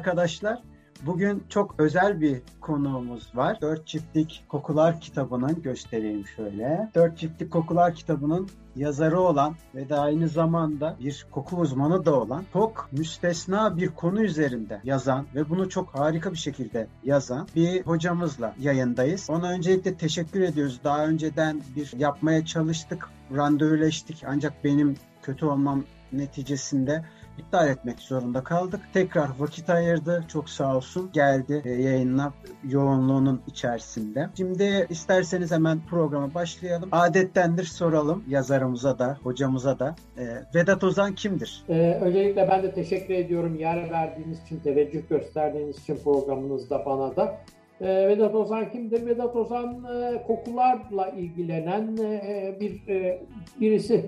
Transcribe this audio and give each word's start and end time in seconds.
arkadaşlar. 0.00 0.58
Bugün 1.02 1.44
çok 1.48 1.74
özel 1.78 2.20
bir 2.20 2.42
konuğumuz 2.60 3.36
var. 3.36 3.60
Dört 3.60 3.86
Çiftlik 3.86 4.44
Kokular 4.48 5.00
kitabının 5.00 5.62
göstereyim 5.62 6.26
şöyle. 6.36 6.90
Dört 6.94 7.18
Çiftlik 7.18 7.50
Kokular 7.50 7.94
kitabının 7.94 8.48
yazarı 8.76 9.20
olan 9.20 9.54
ve 9.74 9.88
de 9.88 9.94
aynı 9.94 10.28
zamanda 10.28 10.96
bir 11.00 11.26
koku 11.30 11.56
uzmanı 11.56 12.04
da 12.04 12.20
olan 12.20 12.44
çok 12.52 12.88
müstesna 12.92 13.76
bir 13.76 13.88
konu 13.88 14.22
üzerinde 14.22 14.80
yazan 14.84 15.26
ve 15.34 15.50
bunu 15.50 15.68
çok 15.68 15.94
harika 15.94 16.32
bir 16.32 16.38
şekilde 16.38 16.86
yazan 17.04 17.48
bir 17.56 17.82
hocamızla 17.82 18.54
yayındayız. 18.60 19.26
Ona 19.30 19.50
öncelikle 19.50 19.94
teşekkür 19.94 20.40
ediyoruz. 20.40 20.80
Daha 20.84 21.06
önceden 21.06 21.60
bir 21.76 21.92
yapmaya 21.98 22.44
çalıştık, 22.44 23.08
randevuleştik 23.36 24.22
ancak 24.26 24.64
benim 24.64 24.96
kötü 25.22 25.46
olmam 25.46 25.84
neticesinde 26.12 27.04
iptal 27.40 27.68
etmek 27.68 27.98
zorunda 27.98 28.44
kaldık. 28.44 28.80
Tekrar 28.92 29.28
vakit 29.38 29.70
ayırdı. 29.70 30.24
Çok 30.28 30.50
sağ 30.50 30.76
olsun. 30.76 31.10
Geldi 31.12 31.62
e, 31.64 31.70
yayınla 31.70 32.32
yoğunluğunun 32.68 33.42
içerisinde. 33.46 34.28
Şimdi 34.36 34.86
isterseniz 34.90 35.50
hemen 35.52 35.80
programa 35.90 36.34
başlayalım. 36.34 36.88
Adettendir 36.92 37.64
soralım 37.64 38.24
yazarımıza 38.28 38.98
da, 38.98 39.18
hocamıza 39.22 39.78
da. 39.78 39.96
E, 40.18 40.24
Vedat 40.54 40.84
Ozan 40.84 41.14
kimdir? 41.14 41.64
Ee, 41.68 41.98
öncelikle 42.02 42.48
ben 42.50 42.62
de 42.62 42.72
teşekkür 42.72 43.14
ediyorum 43.14 43.58
yer 43.58 43.90
verdiğiniz 43.90 44.42
için, 44.42 44.60
teveccüh 44.60 45.08
gösterdiğiniz 45.08 45.78
için 45.78 45.96
programınızda 46.04 46.84
bana 46.86 47.16
da. 47.16 47.36
E, 47.80 48.08
Vedat 48.08 48.34
Ozan 48.34 48.70
kimdir? 48.70 49.06
Vedat 49.06 49.36
Ozan 49.36 49.84
e, 49.84 50.22
kokularla 50.26 51.08
ilgilenen 51.08 51.96
e, 51.96 52.54
bir 52.60 52.88
e, 52.88 53.22
birisi. 53.60 54.04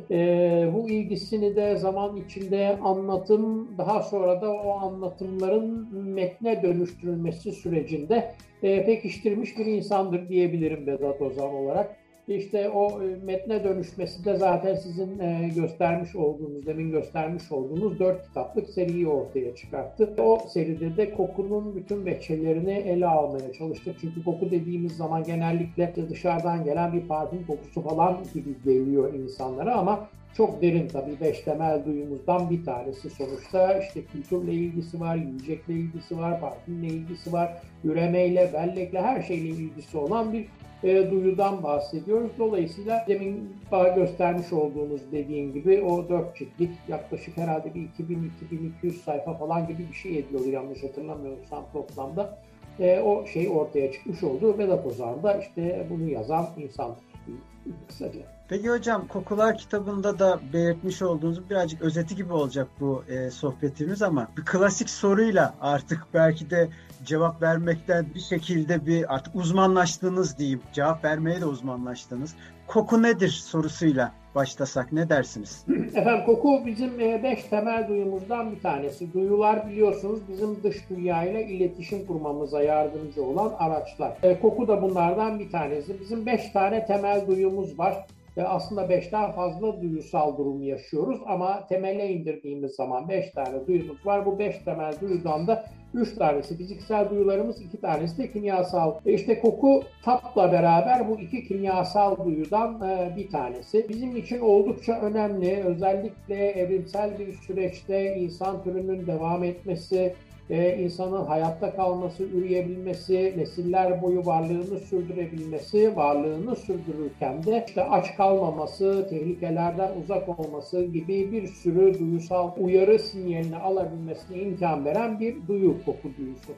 Bu 0.74 0.88
ilgisini 0.88 1.56
de 1.56 1.76
zaman 1.76 2.16
içinde 2.16 2.76
anlatım, 2.82 3.69
daha 3.78 4.02
sonra 4.02 4.41
da 4.41 4.52
o 4.52 4.70
anlatımların 4.70 5.88
metne 5.94 6.62
dönüştürülmesi 6.62 7.52
sürecinde 7.52 8.34
pekiştirmiş 8.60 9.58
bir 9.58 9.66
insandır 9.66 10.28
diyebilirim 10.28 10.86
Vedat 10.86 11.22
Ozan 11.22 11.54
olarak. 11.54 12.01
İşte 12.28 12.68
o 12.68 13.02
e, 13.02 13.16
metne 13.24 13.64
dönüşmesi 13.64 14.24
de 14.24 14.36
zaten 14.36 14.74
sizin 14.74 15.18
e, 15.18 15.50
göstermiş 15.56 16.16
olduğunuz, 16.16 16.66
demin 16.66 16.90
göstermiş 16.90 17.52
olduğunuz 17.52 17.98
dört 17.98 18.26
kitaplık 18.26 18.68
seriyi 18.68 19.08
ortaya 19.08 19.54
çıkarttı. 19.56 20.14
O 20.18 20.38
seride 20.48 20.96
de 20.96 21.14
kokunun 21.14 21.76
bütün 21.76 22.06
veçelerini 22.06 22.72
ele 22.72 23.06
almaya 23.06 23.52
çalıştık. 23.52 23.96
Çünkü 24.00 24.24
koku 24.24 24.50
dediğimiz 24.50 24.96
zaman 24.96 25.24
genellikle 25.24 25.94
dışarıdan 26.10 26.64
gelen 26.64 26.92
bir 26.92 27.08
parfüm 27.08 27.46
kokusu 27.46 27.80
falan 27.80 28.18
gibi 28.34 28.54
geliyor 28.64 29.14
insanlara 29.14 29.74
ama 29.74 30.08
çok 30.36 30.62
derin 30.62 30.88
tabii 30.88 31.20
beş 31.20 31.40
temel 31.40 31.84
duyumuzdan 31.84 32.50
bir 32.50 32.64
tanesi 32.64 33.10
sonuçta 33.10 33.78
işte 33.78 34.04
kültürle 34.04 34.52
ilgisi 34.52 35.00
var, 35.00 35.16
yiyecekle 35.16 35.74
ilgisi 35.74 36.18
var, 36.18 36.40
parfümle 36.40 36.86
ilgisi 36.86 37.32
var, 37.32 37.62
üremeyle, 37.84 38.50
bellekle 38.52 39.00
her 39.02 39.22
şeyle 39.22 39.48
ilgisi 39.48 39.98
olan 39.98 40.32
bir 40.32 40.46
e, 40.84 41.10
duyudan 41.10 41.62
bahsediyoruz. 41.62 42.31
Dolayısıyla 42.38 43.04
demin 43.09 43.56
göstermiş 43.94 44.53
olduğunuz 44.53 45.00
dediğim 45.12 45.53
gibi 45.53 45.82
o 45.82 46.09
dört 46.09 46.37
ciltlik 46.37 46.70
yaklaşık 46.88 47.37
herhalde 47.37 47.75
bir 47.75 47.88
2000-2200 48.84 48.93
sayfa 48.93 49.34
falan 49.34 49.66
gibi 49.66 49.88
bir 49.91 49.94
şey 49.94 50.19
ediyordu 50.19 50.48
yanlış 50.48 50.82
hatırlamıyorsam 50.82 51.65
toplamda. 51.72 52.38
E, 52.81 53.00
o 53.00 53.26
şey 53.26 53.48
ortaya 53.48 53.93
çıkmış 53.93 54.22
oldu. 54.22 54.59
Vedat 54.59 54.87
Ozan 54.87 55.22
da 55.22 55.34
işte 55.34 55.87
bunu 55.91 56.09
yazan 56.09 56.47
insan 56.56 56.91
kısaca. 57.88 58.20
Peki 58.52 58.70
hocam 58.70 59.08
Kokular 59.08 59.58
kitabında 59.58 60.18
da 60.18 60.40
belirtmiş 60.52 61.02
olduğunuz 61.02 61.50
birazcık 61.50 61.82
özeti 61.82 62.16
gibi 62.16 62.32
olacak 62.32 62.68
bu 62.80 63.04
e, 63.08 63.30
sohbetimiz 63.30 64.02
ama 64.02 64.28
bir 64.36 64.44
klasik 64.44 64.90
soruyla 64.90 65.54
artık 65.60 66.06
belki 66.14 66.50
de 66.50 66.68
cevap 67.04 67.42
vermekten 67.42 68.06
bir 68.14 68.20
şekilde 68.20 68.86
bir 68.86 69.14
artık 69.14 69.34
uzmanlaştığınız 69.34 70.38
diyeyim. 70.38 70.60
Cevap 70.72 71.04
vermeye 71.04 71.40
de 71.40 71.46
uzmanlaştınız. 71.46 72.34
Koku 72.66 73.02
nedir 73.02 73.28
sorusuyla 73.28 74.12
başlasak 74.34 74.92
ne 74.92 75.08
dersiniz? 75.08 75.64
Efendim 75.94 76.24
koku 76.26 76.62
bizim 76.66 77.00
e, 77.00 77.22
beş 77.22 77.44
temel 77.44 77.88
duyumuzdan 77.88 78.52
bir 78.52 78.60
tanesi. 78.60 79.12
Duyular 79.12 79.69
biliyorsunuz 79.69 80.20
bizim 80.28 80.62
dış 80.62 80.90
dünyayla 80.90 81.40
iletişim 81.40 82.06
kurmamıza 82.06 82.62
yardımcı 82.62 83.24
olan 83.24 83.52
araçlar. 83.58 84.16
E, 84.22 84.40
koku 84.40 84.69
da 84.69 84.82
bunlardan 84.82 85.38
bir 85.38 85.50
tanesi. 85.50 86.00
Bizim 86.00 86.26
beş 86.26 86.50
tane 86.52 86.86
temel 86.86 87.26
duyumuz 87.26 87.78
var 87.78 88.06
ve 88.37 88.48
aslında 88.48 88.88
beşten 88.88 89.32
fazla 89.32 89.82
duyusal 89.82 90.37
durum 90.38 90.62
yaşıyoruz 90.62 91.20
ama 91.26 91.66
temele 91.66 92.09
indirdiğimiz 92.09 92.75
zaman 92.75 93.09
beş 93.09 93.31
tane 93.31 93.66
duyumuz 93.66 94.06
var. 94.06 94.26
Bu 94.26 94.38
beş 94.38 94.59
temel 94.59 94.93
duyudan 95.00 95.47
da 95.47 95.65
üç 95.94 96.15
tanesi 96.15 96.56
fiziksel 96.56 97.10
duyularımız, 97.10 97.60
iki 97.60 97.81
tanesi 97.81 98.19
de 98.19 98.32
kimyasal. 98.32 98.94
E 99.06 99.12
işte 99.12 99.41
koku 99.41 99.82
tatla 100.04 100.53
beraber 100.53 101.09
bu 101.09 101.20
iki 101.20 101.48
kimyasal 101.48 102.25
duyudan 102.25 102.81
e, 102.82 103.16
bir 103.16 103.31
tanesi. 103.31 103.87
Bizim 103.88 104.16
için 104.16 104.41
oldukça 104.41 105.00
önemli. 105.00 105.64
Özellikle 105.64 106.50
evrimsel 106.50 107.19
bir 107.19 107.32
süreçte 107.32 108.16
insan 108.16 108.64
türünün 108.64 109.06
devam 109.06 109.44
etmesi, 109.44 110.14
e, 110.52 110.78
insanın 110.78 111.24
hayatta 111.24 111.76
kalması, 111.76 112.22
üreyebilmesi, 112.22 113.34
nesiller 113.36 114.02
boyu 114.02 114.26
varlığını 114.26 114.78
sürdürebilmesi, 114.78 115.96
varlığını 115.96 116.56
sürdürürken 116.56 117.44
de 117.44 117.64
işte 117.68 117.84
aç 117.84 118.16
kalmaması, 118.16 119.06
tehlikelerden 119.10 119.90
uzak 120.02 120.40
olması 120.40 120.84
gibi 120.84 121.32
bir 121.32 121.46
sürü 121.46 121.98
duyusal 121.98 122.50
uyarı 122.58 122.98
sinyalini 122.98 123.56
alabilmesine 123.56 124.42
imkan 124.42 124.84
veren 124.84 125.20
bir 125.20 125.46
duyu, 125.48 125.84
koku 125.84 126.08
duyusu. 126.18 126.52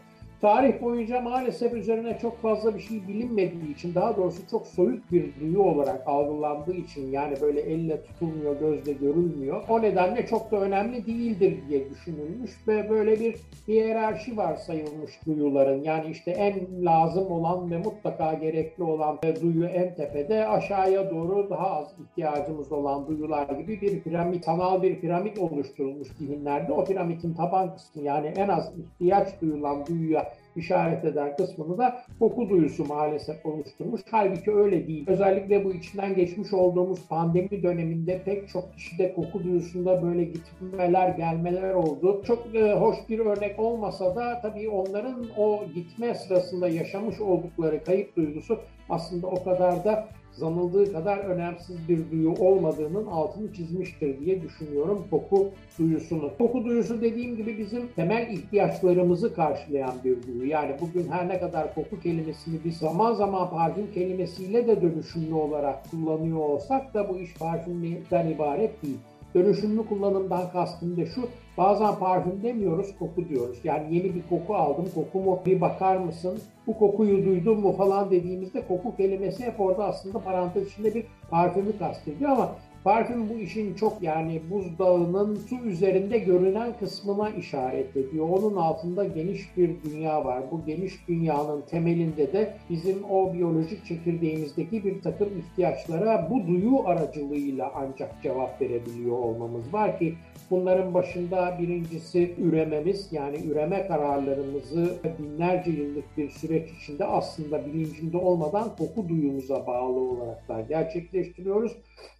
Tarih 0.45 0.83
boyunca 0.83 1.21
maalesef 1.21 1.75
üzerine 1.75 2.19
çok 2.23 2.43
fazla 2.43 2.75
bir 2.75 2.81
şey 2.81 3.09
bilinmediği 3.09 3.75
için, 3.75 3.95
daha 3.95 4.17
doğrusu 4.17 4.49
çok 4.51 4.67
soyut 4.67 5.13
bir 5.13 5.41
duyu 5.41 5.63
olarak 5.63 6.09
algılandığı 6.09 6.75
için 6.75 7.13
yani 7.13 7.37
böyle 7.41 7.61
elle 7.61 8.03
tutulmuyor, 8.03 8.61
gözle 8.61 8.93
görülmüyor. 8.93 9.63
O 9.69 9.83
nedenle 9.83 10.27
çok 10.27 10.51
da 10.51 10.61
önemli 10.61 11.07
değildir 11.07 11.59
diye 11.69 11.91
düşünülmüş 11.91 12.51
ve 12.69 12.91
böyle 12.91 13.21
bir 13.21 13.37
hiyerarşi 13.69 14.37
var 14.37 14.57
sayılmış 14.57 15.11
duyuların. 15.27 15.83
Yani 15.83 16.11
işte 16.11 16.31
en 16.31 16.85
lazım 16.85 17.31
olan 17.31 17.71
ve 17.71 17.79
mutlaka 17.79 18.35
gerekli 18.35 18.83
olan 18.83 19.19
duyu 19.43 19.67
en 19.67 19.95
tepede, 19.95 20.49
aşağıya 20.49 21.11
doğru 21.11 21.51
daha 21.51 21.71
az 21.71 21.95
ihtiyacımız 22.05 22.73
olan 22.73 23.07
duyular 23.07 23.49
gibi 23.49 23.81
bir 23.81 24.01
piramit, 24.01 24.45
sanal 24.45 24.83
bir 24.83 25.01
piramit 25.01 25.39
oluşturulmuş 25.39 26.09
zihinlerde. 26.09 26.73
O 26.73 26.85
piramidin 26.85 27.35
taban 27.35 27.75
kısmı 27.75 28.03
yani 28.03 28.27
en 28.27 28.49
az 28.49 28.73
ihtiyaç 28.79 29.29
duyulan 29.41 29.87
duyuya 29.87 30.34
işaret 30.57 31.05
eden 31.05 31.37
kısmını 31.37 31.79
da 31.79 32.03
koku 32.19 32.49
duyusu 32.49 32.85
maalesef 32.85 33.47
oluşturmuş. 33.47 34.01
Halbuki 34.11 34.53
öyle 34.53 34.87
değil. 34.87 35.05
Özellikle 35.09 35.65
bu 35.65 35.73
içinden 35.73 36.15
geçmiş 36.15 36.53
olduğumuz 36.53 37.09
pandemi 37.09 37.63
döneminde 37.63 38.23
pek 38.25 38.49
çok 38.49 38.75
kişide 38.75 39.15
koku 39.15 39.45
duyusunda 39.45 40.03
böyle 40.03 40.25
gitmeler, 40.25 41.09
gelmeler 41.09 41.75
oldu. 41.75 42.23
Çok 42.27 42.55
e, 42.55 42.73
hoş 42.73 42.97
bir 43.09 43.19
örnek 43.19 43.59
olmasa 43.59 44.17
da 44.17 44.41
tabii 44.43 44.69
onların 44.69 45.27
o 45.37 45.65
gitme 45.75 46.15
sırasında 46.15 46.69
yaşamış 46.69 47.21
oldukları 47.21 47.85
kayıp 47.85 48.17
duygusu 48.17 48.59
aslında 48.89 49.27
o 49.27 49.45
kadar 49.45 49.85
da 49.85 50.09
zanıldığı 50.35 50.93
kadar 50.93 51.19
önemsiz 51.19 51.89
bir 51.89 52.11
duyu 52.11 52.33
olmadığının 52.33 53.07
altını 53.07 53.53
çizmiştir 53.53 54.21
diye 54.21 54.43
düşünüyorum 54.43 55.05
koku 55.11 55.49
duyusunu. 55.79 56.31
Koku 56.39 56.65
duyusu 56.65 57.01
dediğim 57.01 57.37
gibi 57.37 57.59
bizim 57.59 57.89
temel 57.97 58.31
ihtiyaçlarımızı 58.31 59.35
karşılayan 59.35 59.95
bir 60.05 60.17
duyu. 60.27 60.49
Yani 60.49 60.77
bugün 60.81 61.09
her 61.09 61.29
ne 61.29 61.41
kadar 61.41 61.75
koku 61.75 62.01
kelimesini 62.01 62.59
biz 62.65 62.77
zaman 62.77 63.15
zaman 63.15 63.51
parfüm 63.51 63.93
kelimesiyle 63.95 64.67
de 64.67 64.83
dönüşümlü 64.83 65.35
olarak 65.35 65.91
kullanıyor 65.91 66.39
olsak 66.39 66.95
da 66.95 67.09
bu 67.09 67.19
iş 67.19 67.35
parfümden 67.35 68.29
ibaret 68.29 68.83
değil. 68.83 68.99
Dönüşümlü 69.35 69.87
kullanımdan 69.87 70.53
kastım 70.53 70.97
da 70.97 71.07
şu, 71.07 71.29
bazen 71.59 71.95
parfüm 71.95 72.43
demiyoruz, 72.43 72.99
koku 72.99 73.29
diyoruz. 73.29 73.59
Yani 73.65 73.95
yeni 73.95 74.15
bir 74.15 74.23
koku 74.31 74.55
aldım, 74.55 74.89
kokumu 74.95 75.41
bir 75.47 75.61
bakar 75.61 75.97
mısın, 75.97 76.39
bu 76.67 76.79
kokuyu 76.79 77.25
duydun 77.25 77.61
mu 77.61 77.73
falan 77.73 78.11
dediğimizde 78.11 78.67
koku 78.69 78.97
kelimesi 78.97 79.45
hep 79.45 79.61
orada 79.61 79.85
aslında 79.85 80.19
parantez 80.19 80.67
içinde 80.67 80.95
bir 80.95 81.07
parfümü 81.31 81.79
kastediyor 81.79 82.31
ama 82.31 82.57
Parfüm 82.85 83.29
bu 83.29 83.39
işin 83.39 83.75
çok 83.75 84.03
yani 84.03 84.43
buzdağının 84.51 85.37
su 85.37 85.57
üzerinde 85.57 86.19
görünen 86.19 86.73
kısmına 86.79 87.31
işaret 87.31 87.97
ediyor. 87.97 88.29
Onun 88.29 88.57
altında 88.57 89.05
geniş 89.05 89.57
bir 89.57 89.71
dünya 89.85 90.25
var. 90.25 90.43
Bu 90.51 90.65
geniş 90.67 91.09
dünyanın 91.09 91.63
temelinde 91.63 92.33
de 92.33 92.57
bizim 92.71 93.05
o 93.11 93.33
biyolojik 93.35 93.87
çekirdeğimizdeki 93.87 94.85
bir 94.85 95.03
takım 95.03 95.29
ihtiyaçlara 95.39 96.31
bu 96.31 96.47
duyu 96.47 96.89
aracılığıyla 96.89 97.73
ancak 97.75 98.23
cevap 98.23 98.61
verebiliyor 98.61 99.19
olmamız 99.19 99.73
var 99.73 99.99
ki 99.99 100.15
bunların 100.51 100.95
başında 100.95 101.59
birincisi 101.61 102.35
ürememiz 102.39 103.09
yani 103.13 103.37
üreme 103.37 103.87
kararlarımızı 103.87 104.97
binlerce 105.19 105.71
yıllık 105.71 106.17
bir 106.17 106.31
süreç 106.31 106.71
içinde 106.83 107.05
aslında 107.05 107.67
bilincinde 107.67 108.17
olmadan 108.17 108.77
koku 108.79 109.09
duyumuza 109.09 109.67
bağlı 109.67 110.01
olarak 110.01 110.49
da 110.49 110.61
gerçekleştiriyoruz. 110.61 111.73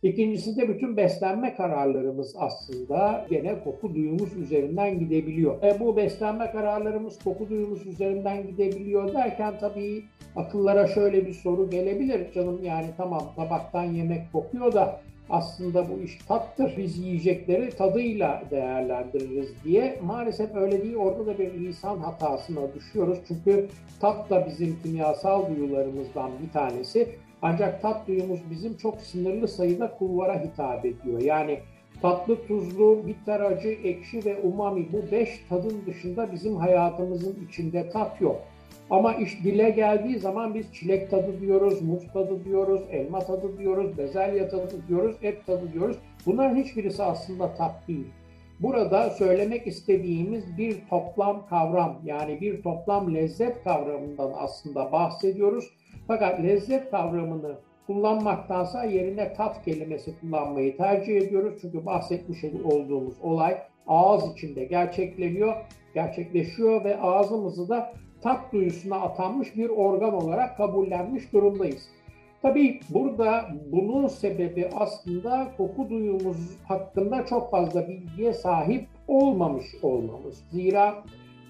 İkincisi 0.03 0.54
de 0.57 0.69
bütün 0.69 0.97
beslenme 0.97 1.55
kararlarımız 1.55 2.35
aslında 2.39 3.27
gene 3.31 3.65
koku 3.65 3.95
duyumuz 3.95 4.37
üzerinden 4.37 4.99
gidebiliyor. 4.99 5.63
E, 5.63 5.81
bu 5.81 5.97
beslenme 5.97 6.51
kararlarımız 6.51 7.19
koku 7.25 7.49
duyumuz 7.49 7.87
üzerinden 7.87 8.47
gidebiliyor 8.47 9.15
derken 9.15 9.55
tabii 9.61 10.05
akıllara 10.37 10.87
şöyle 10.87 11.27
bir 11.27 11.33
soru 11.33 11.71
gelebilir. 11.71 12.33
Canım 12.33 12.61
yani 12.63 12.87
tamam 12.97 13.23
tabaktan 13.37 13.85
yemek 13.85 14.33
kokuyor 14.33 14.73
da 14.73 15.01
aslında 15.31 15.89
bu 15.89 16.03
iş 16.03 16.19
tattır. 16.29 16.75
Biz 16.77 16.99
yiyecekleri 16.99 17.71
tadıyla 17.71 18.43
değerlendiririz 18.51 19.49
diye. 19.65 19.99
Maalesef 20.03 20.57
öyle 20.57 20.83
değil. 20.83 20.97
Orada 20.97 21.27
da 21.27 21.39
bir 21.39 21.53
lisan 21.55 21.99
hatasına 21.99 22.75
düşüyoruz. 22.75 23.19
Çünkü 23.29 23.69
tat 24.01 24.31
da 24.31 24.47
bizim 24.47 24.77
kimyasal 24.83 25.57
duyularımızdan 25.57 26.31
bir 26.43 26.53
tanesi. 26.53 27.09
Ancak 27.47 27.83
tat 27.83 28.09
duyumuz 28.09 28.41
bizim 28.51 28.77
çok 28.77 29.01
sınırlı 29.01 29.49
sayıda 29.49 29.91
kulvara 29.99 30.45
hitap 30.45 30.85
ediyor. 30.85 31.21
Yani 31.21 31.61
tatlı, 32.03 32.47
tuzlu, 32.47 33.07
bitter, 33.07 33.41
acı, 33.41 33.69
ekşi 33.69 34.25
ve 34.25 34.41
umami 34.41 34.87
bu 34.93 35.13
beş 35.13 35.29
tadın 35.49 35.83
dışında 35.87 36.33
bizim 36.33 36.57
hayatımızın 36.57 37.47
içinde 37.49 37.91
tat 37.91 38.21
yok. 38.21 38.41
Ama 38.91 39.15
iş 39.15 39.45
dile 39.45 39.71
geldiği 39.71 40.19
zaman 40.19 40.55
biz 40.55 40.73
çilek 40.73 41.11
tadı 41.11 41.41
diyoruz, 41.41 41.83
muz 41.83 42.13
tadı 42.13 42.45
diyoruz, 42.45 42.83
elma 42.91 43.19
tadı 43.19 43.59
diyoruz, 43.59 43.99
bezelye 43.99 44.49
tadı 44.49 44.89
diyoruz, 44.89 45.17
et 45.23 45.47
tadı 45.47 45.73
diyoruz. 45.73 45.97
Bunların 46.27 46.57
hiçbirisi 46.57 47.03
aslında 47.03 47.55
tat 47.55 47.89
değil. 47.89 48.07
Burada 48.61 49.11
söylemek 49.11 49.67
istediğimiz 49.67 50.59
bir 50.59 50.77
toplam 50.91 51.47
kavram 51.47 52.01
yani 52.05 52.41
bir 52.41 52.63
toplam 52.63 53.15
lezzet 53.15 53.65
kavramından 53.65 54.33
aslında 54.37 54.93
bahsediyoruz. 54.93 55.71
Fakat 56.09 56.43
lezzet 56.43 56.91
kavramını 56.91 57.55
kullanmaktansa 57.87 58.85
yerine 58.85 59.35
tat 59.35 59.65
kelimesi 59.65 60.21
kullanmayı 60.21 60.77
tercih 60.77 61.17
ediyoruz. 61.17 61.59
Çünkü 61.61 61.87
bahsetmiş 61.87 62.45
olduğumuz 62.45 63.15
olay 63.23 63.59
ağız 63.87 64.33
içinde 64.33 64.65
gerçekleniyor, 64.65 65.55
gerçekleşiyor 65.95 66.85
ve 66.85 67.01
ağzımızı 67.01 67.69
da 67.69 67.93
tat 68.23 68.53
duyusuna 68.53 68.97
atanmış 68.97 69.57
bir 69.57 69.69
organ 69.69 70.15
olarak 70.15 70.57
kabullenmiş 70.57 71.33
durumdayız. 71.33 71.89
Tabii 72.43 72.81
burada 72.91 73.45
bunun 73.73 74.07
sebebi 74.07 74.69
aslında 74.77 75.49
koku 75.57 75.91
duyumuz 75.91 76.57
hakkında 76.69 77.27
çok 77.27 77.51
fazla 77.51 77.89
bilgiye 77.89 78.33
sahip 78.33 78.89
olmamış 79.09 79.67
olmamız. 79.83 80.45
Zira 80.51 80.95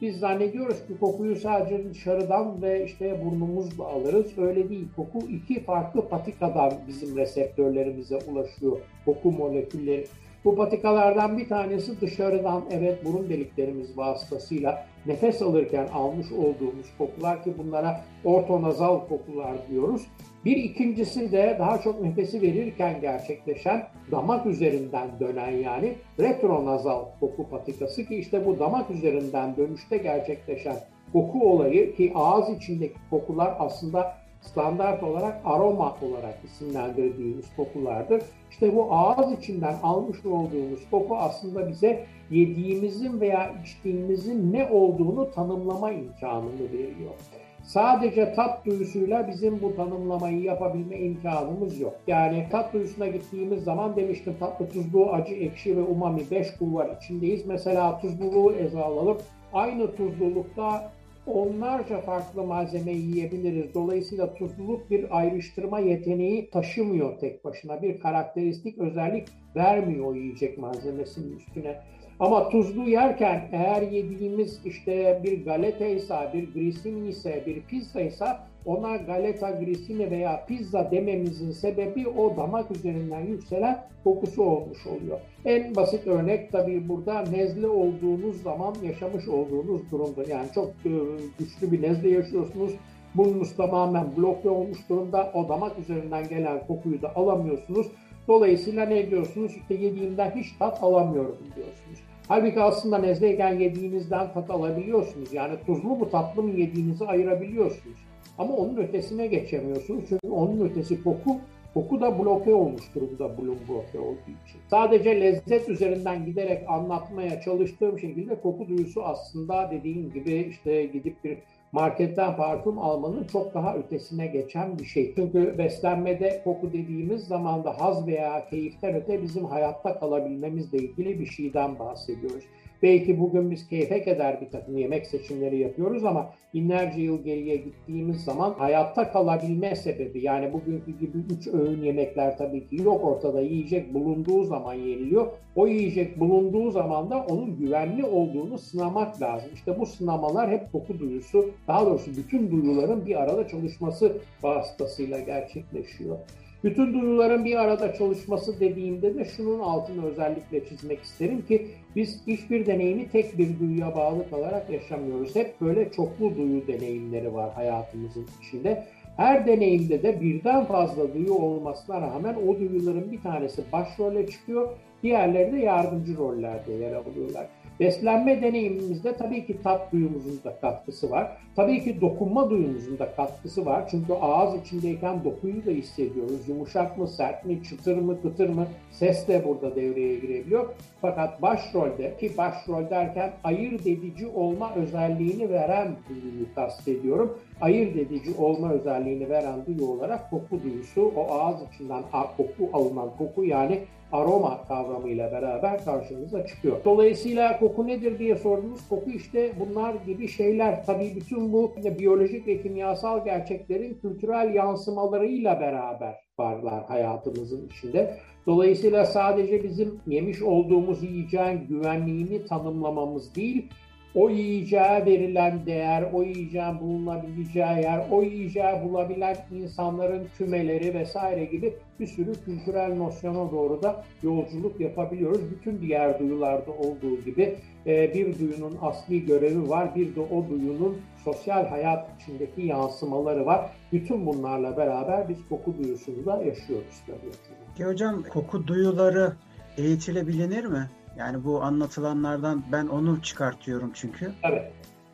biz 0.02 0.18
zannediyoruz 0.18 0.86
ki 0.86 0.98
kokuyu 1.00 1.36
sadece 1.36 1.90
dışarıdan 1.90 2.62
ve 2.62 2.84
işte 2.84 3.24
burnumuzla 3.24 3.84
alırız. 3.84 4.38
Öyle 4.38 4.68
değil. 4.68 4.88
Koku 4.96 5.18
iki 5.18 5.62
farklı 5.62 6.08
patikadan 6.08 6.72
bizim 6.88 7.16
reseptörlerimize 7.16 8.18
ulaşıyor. 8.30 8.78
Koku 9.04 9.32
molekülleri. 9.32 10.06
Bu 10.44 10.56
patikalardan 10.56 11.38
bir 11.38 11.48
tanesi 11.48 12.00
dışarıdan 12.00 12.64
evet 12.70 13.04
burun 13.04 13.28
deliklerimiz 13.28 13.98
vasıtasıyla 13.98 14.86
nefes 15.06 15.42
alırken 15.42 15.88
almış 15.94 16.32
olduğumuz 16.32 16.86
kokular 16.98 17.44
ki 17.44 17.54
bunlara 17.58 18.00
ortonazal 18.24 19.00
kokular 19.08 19.54
diyoruz. 19.70 20.06
Bir 20.44 20.56
ikincisi 20.56 21.32
de 21.32 21.56
daha 21.58 21.78
çok 21.78 22.00
nefesi 22.00 22.42
verirken 22.42 23.00
gerçekleşen 23.00 23.86
damak 24.10 24.46
üzerinden 24.46 25.08
dönen 25.20 25.50
yani 25.50 25.94
retronazal 26.20 27.04
koku 27.20 27.48
patikası 27.50 28.04
ki 28.04 28.16
işte 28.16 28.46
bu 28.46 28.58
damak 28.58 28.90
üzerinden 28.90 29.56
dönüşte 29.56 29.96
gerçekleşen 29.96 30.76
koku 31.12 31.50
olayı 31.50 31.96
ki 31.96 32.12
ağız 32.14 32.56
içindeki 32.56 32.94
kokular 33.10 33.56
aslında 33.58 34.23
standart 34.44 35.02
olarak 35.02 35.40
aroma 35.44 35.96
olarak 36.02 36.38
isimlendirdiğimiz 36.44 37.56
kokulardır. 37.56 38.22
İşte 38.50 38.76
bu 38.76 38.92
ağız 38.92 39.32
içinden 39.32 39.74
almış 39.82 40.26
olduğumuz 40.26 40.90
koku 40.90 41.16
aslında 41.16 41.68
bize 41.68 42.06
yediğimizin 42.30 43.20
veya 43.20 43.54
içtiğimizin 43.62 44.52
ne 44.52 44.66
olduğunu 44.66 45.30
tanımlama 45.30 45.92
imkanını 45.92 46.72
veriyor. 46.72 47.14
Sadece 47.62 48.34
tat 48.34 48.66
duyusuyla 48.66 49.28
bizim 49.28 49.62
bu 49.62 49.76
tanımlamayı 49.76 50.42
yapabilme 50.42 50.98
imkanımız 50.98 51.80
yok. 51.80 51.94
Yani 52.06 52.46
tat 52.50 52.72
duyusuna 52.72 53.06
gittiğimiz 53.06 53.64
zaman 53.64 53.96
demiştim 53.96 54.36
tatlı, 54.40 54.68
tuzlu, 54.68 55.12
acı, 55.12 55.34
ekşi 55.34 55.76
ve 55.76 55.82
umami 55.82 56.22
5 56.30 56.54
kulvar 56.58 56.96
içindeyiz. 56.96 57.46
Mesela 57.46 58.00
tuzluluğu 58.00 58.52
ele 58.52 58.78
alalım. 58.78 59.18
Aynı 59.52 59.96
tuzlulukta 59.96 60.92
onlarca 61.26 62.00
farklı 62.00 62.42
malzeme 62.42 62.92
yiyebiliriz. 62.92 63.74
Dolayısıyla 63.74 64.34
tuzluluk 64.34 64.90
bir 64.90 65.18
ayrıştırma 65.18 65.80
yeteneği 65.80 66.50
taşımıyor 66.50 67.18
tek 67.18 67.44
başına. 67.44 67.82
Bir 67.82 68.00
karakteristik 68.00 68.78
özellik 68.78 69.28
vermiyor 69.56 70.16
yiyecek 70.16 70.58
malzemesinin 70.58 71.36
üstüne. 71.36 71.80
Ama 72.20 72.48
tuzlu 72.48 72.90
yerken 72.90 73.48
eğer 73.52 73.82
yediğimiz 73.82 74.60
işte 74.64 75.20
bir 75.24 75.44
galeta 75.44 75.86
ise, 75.86 76.14
bir 76.34 76.52
grisini 76.54 77.08
ise, 77.08 77.42
bir 77.46 77.62
pizza 77.62 78.00
ise 78.00 78.26
ona 78.66 78.96
galeta, 78.96 79.50
grisini 79.50 80.10
veya 80.10 80.44
pizza 80.46 80.90
dememizin 80.90 81.50
sebebi 81.50 82.08
o 82.08 82.36
damak 82.36 82.70
üzerinden 82.70 83.20
yükselen 83.20 83.84
kokusu 84.04 84.42
olmuş 84.42 84.86
oluyor. 84.86 85.20
En 85.44 85.76
basit 85.76 86.06
örnek 86.06 86.52
tabii 86.52 86.88
burada 86.88 87.20
nezle 87.20 87.66
olduğunuz 87.66 88.42
zaman 88.42 88.74
yaşamış 88.82 89.28
olduğunuz 89.28 89.90
durumda. 89.90 90.22
Yani 90.30 90.46
çok 90.54 90.68
e, 90.68 90.90
güçlü 91.38 91.72
bir 91.72 91.82
nezle 91.82 92.10
yaşıyorsunuz. 92.10 92.72
Burnunuz 93.14 93.56
tamamen 93.56 94.16
bloke 94.16 94.50
olmuş 94.50 94.78
durumda. 94.88 95.32
O 95.34 95.48
damak 95.48 95.78
üzerinden 95.78 96.28
gelen 96.28 96.66
kokuyu 96.66 97.02
da 97.02 97.16
alamıyorsunuz. 97.16 97.86
Dolayısıyla 98.28 98.86
ne 98.86 99.10
diyorsunuz? 99.10 99.56
İşte 99.56 99.74
yediğimden 99.74 100.30
hiç 100.30 100.52
tat 100.58 100.82
alamıyorum 100.82 101.38
diyorsunuz. 101.56 101.98
Halbuki 102.28 102.60
aslında 102.60 102.98
nezleyken 102.98 103.58
yediğinizden 103.58 104.32
tat 104.32 104.50
alabiliyorsunuz. 104.50 105.32
Yani 105.32 105.54
tuzlu 105.66 105.88
mu 105.88 106.10
tatlı 106.10 106.42
mı 106.42 106.50
yediğinizi 106.50 107.06
ayırabiliyorsunuz. 107.06 107.98
Ama 108.38 108.54
onun 108.56 108.76
ötesine 108.76 109.26
geçemiyorsunuz. 109.26 110.04
Çünkü 110.08 110.28
onun 110.28 110.60
ötesi 110.60 111.04
koku 111.04 111.40
Koku 111.74 112.00
da 112.00 112.18
bloke 112.18 112.54
olmuş 112.54 112.94
durumda 112.94 113.38
bulun 113.38 113.58
bloke 113.68 113.98
olduğu 113.98 114.30
için. 114.46 114.60
Sadece 114.70 115.20
lezzet 115.20 115.68
üzerinden 115.68 116.24
giderek 116.24 116.62
anlatmaya 116.68 117.40
çalıştığım 117.40 117.98
şekilde 117.98 118.40
koku 118.40 118.68
duyusu 118.68 119.04
aslında 119.04 119.70
dediğim 119.70 120.12
gibi 120.12 120.32
işte 120.32 120.86
gidip 120.86 121.24
bir 121.24 121.38
marketten 121.72 122.36
parfüm 122.36 122.78
almanın 122.78 123.24
çok 123.24 123.54
daha 123.54 123.76
ötesine 123.76 124.26
geçen 124.26 124.78
bir 124.78 124.84
şey. 124.84 125.14
Çünkü 125.14 125.58
beslenmede 125.58 126.40
koku 126.44 126.72
dediğimiz 126.72 127.24
zaman 127.24 127.64
da 127.64 127.80
haz 127.80 128.06
veya 128.06 128.46
keyiften 128.46 128.94
öte 128.94 129.22
bizim 129.22 129.44
hayatta 129.44 129.98
kalabilmemizle 129.98 130.78
ilgili 130.78 131.20
bir 131.20 131.26
şeyden 131.26 131.78
bahsediyoruz. 131.78 132.44
Belki 132.82 133.20
bugün 133.20 133.50
biz 133.50 133.68
keyfe 133.68 134.02
keder 134.02 134.40
bir 134.40 134.50
takım 134.50 134.78
yemek 134.78 135.06
seçimleri 135.06 135.58
yapıyoruz 135.58 136.04
ama 136.04 136.30
binlerce 136.54 137.00
yıl 137.00 137.24
geriye 137.24 137.56
gittiğimiz 137.56 138.24
zaman 138.24 138.54
hayatta 138.58 139.12
kalabilme 139.12 139.76
sebebi 139.76 140.24
yani 140.24 140.52
bugünkü 140.52 140.98
gibi 140.98 141.18
üç 141.30 141.48
öğün 141.48 141.82
yemekler 141.82 142.38
tabii 142.38 142.68
ki 142.68 142.76
yok 142.82 143.04
ortada 143.04 143.40
yiyecek 143.40 143.94
bulunduğu 143.94 144.44
zaman 144.44 144.74
yeniliyor. 144.74 145.26
O 145.56 145.66
yiyecek 145.66 146.20
bulunduğu 146.20 146.70
zaman 146.70 147.10
da 147.10 147.26
onun 147.28 147.56
güvenli 147.58 148.04
olduğunu 148.04 148.58
sınamak 148.58 149.22
lazım. 149.22 149.50
İşte 149.54 149.78
bu 149.78 149.86
sınamalar 149.86 150.50
hep 150.50 150.72
koku 150.72 150.98
duyusu 150.98 151.50
daha 151.68 151.86
doğrusu 151.86 152.10
bütün 152.16 152.50
duyuların 152.50 153.06
bir 153.06 153.22
arada 153.22 153.48
çalışması 153.48 154.16
vasıtasıyla 154.42 155.20
gerçekleşiyor. 155.20 156.18
Bütün 156.64 156.94
duyuların 156.94 157.44
bir 157.44 157.56
arada 157.56 157.94
çalışması 157.94 158.60
dediğimde 158.60 159.14
de 159.14 159.24
şunun 159.24 159.60
altını 159.60 160.06
özellikle 160.06 160.68
çizmek 160.68 161.02
isterim 161.02 161.46
ki 161.46 161.66
biz 161.96 162.26
hiçbir 162.26 162.66
deneyimi 162.66 163.10
tek 163.10 163.38
bir 163.38 163.58
duyuya 163.58 163.96
bağlı 163.96 164.30
kalarak 164.30 164.70
yaşamıyoruz. 164.70 165.36
Hep 165.36 165.60
böyle 165.60 165.92
çoklu 165.92 166.36
duyu 166.36 166.66
deneyimleri 166.66 167.34
var 167.34 167.52
hayatımızın 167.52 168.26
içinde. 168.42 168.84
Her 169.16 169.46
deneyimde 169.46 170.02
de 170.02 170.20
birden 170.20 170.64
fazla 170.64 171.14
duyu 171.14 171.34
olmasına 171.34 172.00
rağmen 172.00 172.34
o 172.34 172.58
duyuların 172.58 173.12
bir 173.12 173.20
tanesi 173.20 173.62
başrole 173.72 174.26
çıkıyor, 174.26 174.68
diğerleri 175.02 175.52
de 175.52 175.58
yardımcı 175.58 176.16
rollerde 176.16 176.72
yer 176.72 176.92
alıyorlar. 176.92 177.46
Beslenme 177.80 178.42
deneyimimizde 178.42 179.16
tabii 179.16 179.46
ki 179.46 179.62
tat 179.62 179.92
duyumuzun 179.92 180.40
da 180.44 180.56
katkısı 180.60 181.10
var. 181.10 181.36
Tabii 181.56 181.84
ki 181.84 182.00
dokunma 182.00 182.50
duyumuzun 182.50 182.98
da 182.98 183.14
katkısı 183.16 183.66
var. 183.66 183.88
Çünkü 183.90 184.12
ağız 184.12 184.60
içindeyken 184.60 185.24
dokuyu 185.24 185.66
da 185.66 185.70
hissediyoruz. 185.70 186.48
Yumuşak 186.48 186.98
mı, 186.98 187.08
sert 187.08 187.44
mi, 187.44 187.62
çıtır 187.64 187.96
mı, 187.96 188.22
kıtır 188.22 188.48
mı 188.48 188.66
ses 188.90 189.28
de 189.28 189.44
burada 189.44 189.76
devreye 189.76 190.14
girebiliyor. 190.14 190.68
Fakat 191.00 191.42
başrolde 191.42 192.16
ki 192.20 192.32
başrol 192.38 192.90
derken 192.90 193.32
ayırt 193.44 193.86
edici 193.86 194.26
olma 194.26 194.74
özelliğini 194.74 195.50
veren 195.50 195.96
duyuyu 196.08 196.54
kastediyorum. 196.54 197.38
Ayırt 197.60 197.96
edici 197.96 198.30
olma 198.38 198.72
özelliğini 198.72 199.30
veren 199.30 199.66
duyu 199.66 199.86
olarak 199.86 200.30
koku 200.30 200.62
duyusu 200.62 201.12
o 201.16 201.32
ağız 201.32 201.56
içinden 201.72 202.02
koku 202.36 202.78
alınan 202.78 203.10
koku 203.18 203.44
yani 203.44 203.80
aroma 204.12 204.64
kavramıyla 204.68 205.32
beraber 205.32 205.84
karşımıza 205.84 206.46
çıkıyor. 206.46 206.76
Dolayısıyla 206.84 207.58
koku 207.58 207.86
nedir 207.86 208.18
diye 208.18 208.36
sordunuz. 208.36 208.88
Koku 208.88 209.10
işte 209.10 209.52
bunlar 209.60 209.94
gibi 210.06 210.28
şeyler. 210.28 210.86
Tabii 210.86 211.12
bütün 211.16 211.52
bu 211.52 211.72
biyolojik 211.98 212.46
ve 212.46 212.62
kimyasal 212.62 213.24
gerçeklerin 213.24 213.94
kültürel 213.94 214.54
yansımalarıyla 214.54 215.60
beraber 215.60 216.14
varlar 216.38 216.84
hayatımızın 216.84 217.66
içinde. 217.66 218.16
Dolayısıyla 218.46 219.06
sadece 219.06 219.64
bizim 219.64 220.00
yemiş 220.06 220.42
olduğumuz 220.42 221.02
yiyeceğin 221.02 221.66
güvenliğini 221.68 222.44
tanımlamamız 222.44 223.34
değil, 223.34 223.68
o 224.14 224.30
yiyeceğe 224.30 225.06
verilen 225.06 225.66
değer, 225.66 226.04
o 226.12 226.22
yiyeceğin 226.22 226.80
bulunabileceği 226.80 227.82
yer, 227.82 228.06
o 228.10 228.22
yiyeceği 228.22 228.82
bulabilen 228.84 229.36
insanların 229.52 230.28
kümeleri 230.38 230.94
vesaire 230.94 231.44
gibi 231.44 231.74
bir 232.00 232.06
sürü 232.06 232.32
kültürel 232.44 232.94
nosyona 232.96 233.50
doğru 233.50 233.82
da 233.82 234.04
yolculuk 234.22 234.80
yapabiliyoruz. 234.80 235.50
Bütün 235.50 235.80
diğer 235.80 236.18
duyularda 236.18 236.70
olduğu 236.70 237.20
gibi 237.24 237.56
e, 237.86 238.14
bir 238.14 238.38
duyunun 238.38 238.78
asli 238.80 239.26
görevi 239.26 239.68
var, 239.68 239.94
bir 239.94 240.16
de 240.16 240.20
o 240.20 240.48
duyunun 240.48 240.96
sosyal 241.24 241.66
hayat 241.66 242.08
içindeki 242.20 242.66
yansımaları 242.66 243.46
var. 243.46 243.70
Bütün 243.92 244.26
bunlarla 244.26 244.76
beraber 244.76 245.28
biz 245.28 245.38
koku 245.48 245.74
duyusunu 245.78 246.26
da 246.26 246.42
yaşıyoruz 246.42 246.94
tabii. 247.06 247.84
Hocam 247.88 248.22
koku 248.22 248.66
duyuları 248.66 249.32
eğitilebilir 249.78 250.64
mi? 250.64 250.88
Yani 251.18 251.44
bu 251.44 251.62
anlatılanlardan 251.62 252.62
ben 252.72 252.86
onu 252.86 253.22
çıkartıyorum 253.22 253.90
çünkü. 253.94 254.32
Tabii. 254.42 254.62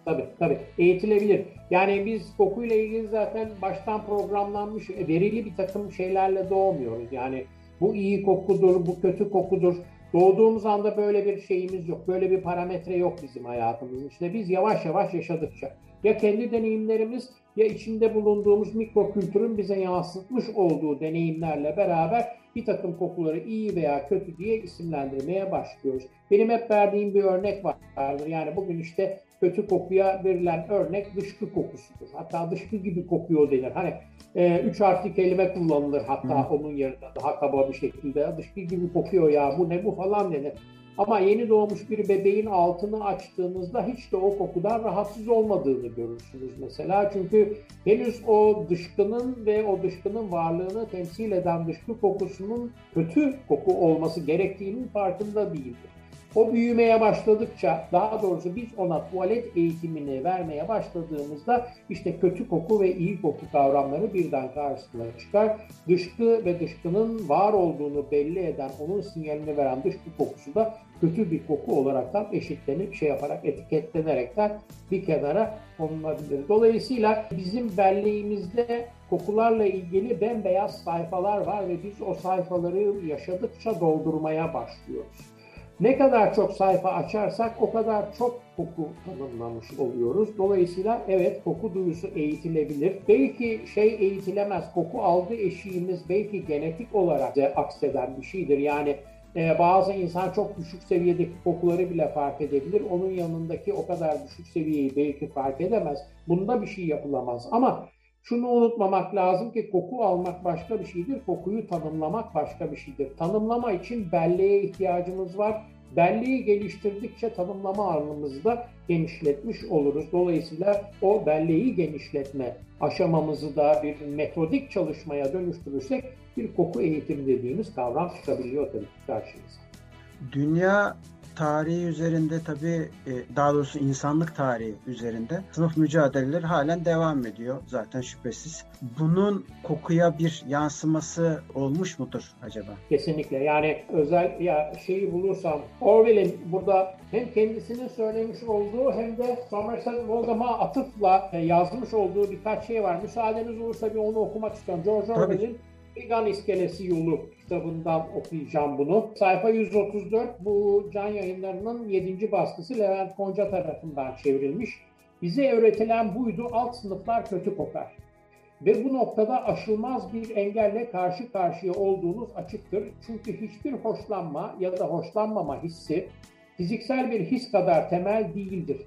Tabii 0.04 0.26
tabii. 0.38 0.59
Eğitilebilir. 0.78 1.47
Yani 1.71 2.07
biz 2.07 2.37
kokuyla 2.37 2.76
ilgili 2.76 3.09
zaten 3.09 3.50
baştan 3.62 4.07
programlanmış 4.07 4.90
e, 4.90 5.09
verili 5.09 5.45
bir 5.45 5.57
takım 5.57 5.92
şeylerle 5.92 6.50
doğmuyoruz. 6.50 7.12
Yani 7.12 7.47
bu 7.80 7.95
iyi 7.95 8.23
kokudur, 8.23 8.87
bu 8.87 9.00
kötü 9.00 9.30
kokudur. 9.30 9.75
Doğduğumuz 10.12 10.66
anda 10.66 10.97
böyle 10.97 11.26
bir 11.26 11.40
şeyimiz 11.40 11.88
yok. 11.88 12.09
Böyle 12.09 12.30
bir 12.30 12.40
parametre 12.42 12.97
yok 12.97 13.23
bizim 13.23 13.45
hayatımızın 13.45 14.09
içinde. 14.09 14.35
Biz 14.35 14.50
yavaş 14.50 14.85
yavaş 14.85 15.14
yaşadıkça 15.14 15.76
ya 16.04 16.19
kendi 16.19 16.52
deneyimlerimiz 16.52 17.30
ya 17.61 17.67
içinde 17.67 18.14
bulunduğumuz 18.14 18.75
mikrokültürün 18.75 19.59
bize 19.59 19.81
yansıtmış 19.81 20.45
olduğu 20.55 21.00
deneyimlerle 21.00 21.76
beraber 21.76 22.40
bir 22.57 22.64
takım 22.64 22.97
kokuları 22.99 23.38
iyi 23.38 23.76
veya 23.76 24.09
kötü 24.09 24.37
diye 24.37 24.57
isimlendirmeye 24.57 25.52
başlıyoruz. 25.52 26.02
Benim 26.31 26.50
hep 26.50 26.71
verdiğim 26.71 27.14
bir 27.14 27.25
örnek 27.25 27.64
vardır. 27.64 28.26
Yani 28.26 28.57
bugün 28.57 28.79
işte 28.79 29.21
kötü 29.40 29.67
kokuya 29.67 30.25
verilen 30.25 30.71
örnek 30.71 31.17
dışkı 31.17 31.52
kokusudur. 31.52 32.07
Hatta 32.12 32.50
dışkı 32.50 32.76
gibi 32.76 33.07
kokuyor 33.07 33.50
denir. 33.50 33.71
Hani 33.71 33.95
e, 34.35 34.61
üç 34.61 34.81
harfli 34.81 35.14
kelime 35.14 35.52
kullanılır 35.52 36.02
hatta 36.07 36.50
Hı. 36.50 36.55
onun 36.55 36.76
yerine 36.76 37.09
daha 37.23 37.40
kaba 37.40 37.69
bir 37.69 37.75
şekilde. 37.75 38.35
Dışkı 38.38 38.61
gibi 38.61 38.93
kokuyor 38.93 39.31
ya 39.31 39.55
bu 39.59 39.69
ne 39.69 39.85
bu 39.85 39.93
falan 39.93 40.33
denir. 40.33 40.52
Ama 40.99 41.18
yeni 41.18 41.49
doğmuş 41.49 41.90
bir 41.90 42.09
bebeğin 42.09 42.47
altını 42.47 43.04
açtığınızda 43.04 43.87
hiç 43.87 44.12
de 44.12 44.16
o 44.16 44.38
kokudan 44.38 44.85
rahatsız 44.85 45.28
olmadığını 45.28 45.87
görürsünüz 45.87 46.52
mesela. 46.61 47.11
Çünkü 47.12 47.56
henüz 47.85 48.23
o 48.28 48.64
dışkının 48.70 49.47
ve 49.47 49.64
o 49.64 49.82
dışkının 49.82 50.32
varlığını 50.32 50.88
temsil 50.88 51.32
eden 51.32 51.68
dışkı 51.68 52.00
kokusunun 52.00 52.73
kötü 52.94 53.35
koku 53.49 53.87
olması 53.87 54.20
gerektiğinin 54.20 54.88
farkında 54.88 55.52
değildir. 55.52 55.90
O 56.35 56.53
büyümeye 56.53 57.01
başladıkça, 57.01 57.89
daha 57.93 58.23
doğrusu 58.23 58.57
biz 58.57 58.69
ona 58.77 59.11
tuvalet 59.11 59.57
eğitimini 59.57 60.25
vermeye 60.25 60.69
başladığımızda 60.69 61.67
işte 61.89 62.17
kötü 62.21 62.49
koku 62.49 62.81
ve 62.81 62.97
iyi 62.97 63.23
koku 63.23 63.51
kavramları 63.53 64.15
birden 64.15 64.53
karşısına 64.55 65.05
çıkar. 65.19 65.57
Dışkı 65.89 66.45
ve 66.45 66.61
dışkının 66.61 67.29
var 67.29 67.53
olduğunu 67.53 68.11
belli 68.11 68.39
eden, 68.39 68.71
onun 68.81 69.01
sinyalini 69.01 69.57
veren 69.57 69.85
dışkı 69.85 70.17
kokusu 70.19 70.55
da 70.55 70.75
kötü 71.01 71.31
bir 71.31 71.47
koku 71.47 71.81
olaraktan 71.81 72.27
eşitlenip 72.33 72.95
şey 72.95 73.09
yaparak 73.09 73.45
etiketlenerekten 73.45 74.53
bir 74.91 75.05
kenara 75.05 75.59
konulabilir. 75.79 76.49
Dolayısıyla 76.49 77.25
bizim 77.37 77.77
belleğimizde 77.77 78.89
kokularla 79.11 79.65
ilgili 79.65 80.21
bembeyaz 80.21 80.83
sayfalar 80.83 81.41
var 81.47 81.69
ve 81.69 81.83
biz 81.83 82.03
o 82.03 82.15
sayfaları 82.15 83.07
yaşadıkça 83.07 83.81
doldurmaya 83.81 84.55
başlıyoruz. 84.55 85.30
Ne 85.81 85.99
kadar 85.99 86.35
çok 86.35 86.53
sayfa 86.53 86.89
açarsak 86.89 87.63
o 87.63 87.73
kadar 87.73 88.15
çok 88.19 88.41
koku 88.57 88.89
tanımlamış 89.07 89.67
oluyoruz. 89.79 90.39
Dolayısıyla 90.39 91.03
evet 91.09 91.45
koku 91.45 91.75
duyusu 91.75 92.07
eğitilebilir. 92.07 92.97
Belki 93.09 93.61
şey 93.75 93.89
eğitilemez, 93.89 94.65
koku 94.75 95.03
algı 95.03 95.35
eşiğimiz 95.35 96.09
belki 96.09 96.47
genetik 96.47 96.95
olarak 96.95 97.37
da 97.37 97.43
akseden 97.43 98.17
bir 98.21 98.27
şeydir. 98.27 98.59
Yani 98.59 98.97
e, 99.37 99.59
bazı 99.59 99.93
insan 99.93 100.33
çok 100.33 100.59
düşük 100.59 100.83
seviyedeki 100.83 101.33
kokuları 101.45 101.91
bile 101.91 102.09
fark 102.09 102.41
edebilir. 102.41 102.83
Onun 102.91 103.11
yanındaki 103.11 103.73
o 103.73 103.87
kadar 103.87 104.25
düşük 104.25 104.47
seviyeyi 104.47 104.97
belki 104.97 105.29
fark 105.29 105.61
edemez. 105.61 105.99
Bunda 106.29 106.63
bir 106.63 106.67
şey 106.67 106.87
yapılamaz. 106.87 107.49
Ama 107.51 107.89
şunu 108.23 108.49
unutmamak 108.49 109.15
lazım 109.15 109.53
ki 109.53 109.71
koku 109.71 110.05
almak 110.05 110.45
başka 110.45 110.81
bir 110.81 110.87
şeydir, 110.87 111.21
kokuyu 111.27 111.67
tanımlamak 111.67 112.35
başka 112.35 112.73
bir 112.73 112.77
şeydir. 112.77 113.17
Tanımlama 113.17 113.73
için 113.73 114.12
belleğe 114.12 114.62
ihtiyacımız 114.62 115.39
var. 115.39 115.62
Belleği 115.97 116.45
geliştirdikçe 116.45 117.33
tanımlama 117.33 117.93
alanımızı 117.93 118.45
da 118.45 118.69
genişletmiş 118.89 119.65
oluruz. 119.65 120.05
Dolayısıyla 120.12 120.93
o 121.03 121.27
belleği 121.27 121.75
genişletme 121.75 122.57
aşamamızı 122.81 123.57
da 123.57 123.81
bir 123.83 124.07
metodik 124.07 124.71
çalışmaya 124.71 125.33
dönüştürürsek 125.33 126.05
bir 126.37 126.55
koku 126.55 126.81
eğitimi 126.81 127.27
dediğimiz 127.27 127.75
kavram 127.75 128.12
çıkabiliyor 128.17 128.73
tabii 128.73 128.87
karşımıza. 129.07 129.61
Dünya 130.33 130.97
tarihi 131.37 131.85
üzerinde 131.85 132.35
tabii 132.47 132.89
e, 133.07 133.13
daha 133.37 133.55
doğrusu 133.55 133.79
insanlık 133.79 134.37
tarihi 134.37 134.75
üzerinde 134.87 135.43
sınıf 135.53 135.77
mücadeleleri 135.77 136.47
halen 136.47 136.85
devam 136.85 137.27
ediyor 137.27 137.57
zaten 137.67 138.01
şüphesiz. 138.01 138.65
Bunun 138.99 139.47
kokuya 139.63 140.19
bir 140.19 140.45
yansıması 140.49 141.43
olmuş 141.55 141.99
mudur 141.99 142.23
acaba? 142.43 142.71
Kesinlikle 142.89 143.37
yani 143.45 143.83
özel 143.93 144.41
ya 144.41 144.73
şeyi 144.87 145.13
bulursam 145.13 145.61
Orwell'in 145.81 146.41
burada 146.53 146.95
hem 147.11 147.33
kendisinin 147.33 147.89
söylemiş 147.89 148.43
olduğu 148.43 148.93
hem 148.93 149.19
de 149.19 149.39
Somerset 149.51 150.09
Maugham'a 150.09 150.59
atıfla 150.59 151.31
e, 151.33 151.39
yazmış 151.39 151.95
olduğu 151.95 152.31
birkaç 152.31 152.67
şey 152.67 152.83
var. 152.83 153.03
Müsaadeniz 153.03 153.61
olursa 153.61 153.95
bir 153.95 153.99
onu 153.99 154.19
okumak 154.19 154.55
istiyorum. 154.55 154.85
George 154.85 155.13
Orwell'in 155.13 155.59
Vegan 155.97 156.27
İskelesi 156.27 156.87
Yolu 156.87 157.21
kitabından 157.50 158.07
okuyacağım 158.16 158.78
bunu. 158.78 159.11
Sayfa 159.19 159.50
134 159.50 160.45
bu 160.45 160.85
can 160.92 161.09
yayınlarının 161.09 161.88
7. 161.88 162.33
baskısı 162.33 162.78
Levent 162.78 163.16
Konca 163.16 163.50
tarafından 163.50 164.16
çevrilmiş. 164.25 164.71
Bize 165.23 165.52
öğretilen 165.52 166.14
buydu 166.14 166.49
alt 166.52 166.76
sınıflar 166.76 167.26
kötü 167.26 167.57
kokar. 167.57 167.97
Ve 168.62 168.85
bu 168.85 168.95
noktada 168.95 169.45
aşılmaz 169.45 170.12
bir 170.12 170.37
engelle 170.37 170.90
karşı 170.90 171.33
karşıya 171.33 171.73
olduğunuz 171.73 172.28
açıktır. 172.37 172.85
Çünkü 173.07 173.40
hiçbir 173.40 173.73
hoşlanma 173.73 174.54
ya 174.61 174.78
da 174.78 174.85
hoşlanmama 174.85 175.62
hissi 175.62 176.09
fiziksel 176.57 177.11
bir 177.11 177.21
his 177.21 177.50
kadar 177.50 177.90
temel 177.90 178.35
değildir. 178.35 178.87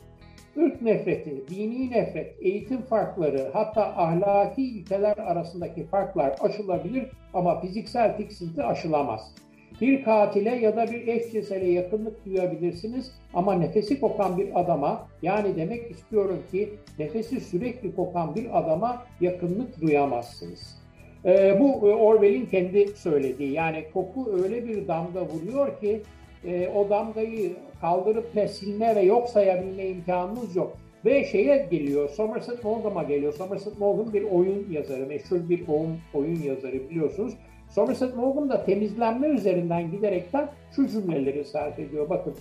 Irk 0.55 0.81
nefreti, 0.81 1.43
dini 1.49 1.91
nefret, 1.91 2.35
eğitim 2.41 2.81
farkları 2.81 3.49
hatta 3.53 3.83
ahlaki 3.83 4.63
ilkeler 4.63 5.17
arasındaki 5.17 5.83
farklar 5.83 6.35
aşılabilir 6.41 7.05
ama 7.33 7.61
fiziksel 7.61 8.17
tiksinti 8.17 8.63
aşılamaz. 8.63 9.35
Bir 9.81 10.03
katile 10.03 10.49
ya 10.49 10.75
da 10.75 10.91
bir 10.91 11.07
eşcinsele 11.07 11.71
yakınlık 11.71 12.25
duyabilirsiniz 12.25 13.11
ama 13.33 13.53
nefesi 13.53 13.99
kokan 13.99 14.37
bir 14.37 14.59
adama 14.59 15.07
yani 15.21 15.55
demek 15.55 15.91
istiyorum 15.91 16.39
ki 16.51 16.69
nefesi 16.99 17.41
sürekli 17.41 17.95
kokan 17.95 18.35
bir 18.35 18.59
adama 18.59 19.03
yakınlık 19.21 19.81
duyamazsınız. 19.81 20.83
Ee, 21.25 21.57
bu 21.59 21.89
e, 21.89 21.93
Orwell'in 21.95 22.45
kendi 22.45 22.87
söylediği 22.87 23.51
yani 23.51 23.85
koku 23.93 24.31
öyle 24.43 24.67
bir 24.67 24.87
damga 24.87 25.21
vuruyor 25.21 25.79
ki 25.79 26.01
e, 26.45 26.67
o 26.67 26.89
damgayı 26.89 27.51
kaldırıp 27.81 28.49
silme 28.49 28.95
ve 28.95 29.01
yok 29.01 29.29
sayabilme 29.29 29.87
imkanınız 29.87 30.55
yok. 30.55 30.77
Ve 31.05 31.25
şeye 31.25 31.67
geliyor, 31.71 32.09
Somerset 32.09 32.63
Maugham'a 32.63 33.03
geliyor. 33.03 33.33
Somerset 33.33 33.79
Maugham 33.79 34.13
bir 34.13 34.23
oyun 34.23 34.67
yazarı, 34.71 35.05
meşhur 35.05 35.49
bir 35.49 35.67
oyun, 35.67 35.97
oyun 36.13 36.41
yazarı 36.41 36.89
biliyorsunuz. 36.89 37.33
Somerset 37.69 38.15
Maugham 38.15 38.49
da 38.49 38.65
temizlenme 38.65 39.27
üzerinden 39.27 39.91
giderekten 39.91 40.49
şu 40.75 40.87
cümleleri 40.87 41.45
sarf 41.45 41.79
ediyor. 41.79 42.09
Bakın, 42.09 42.33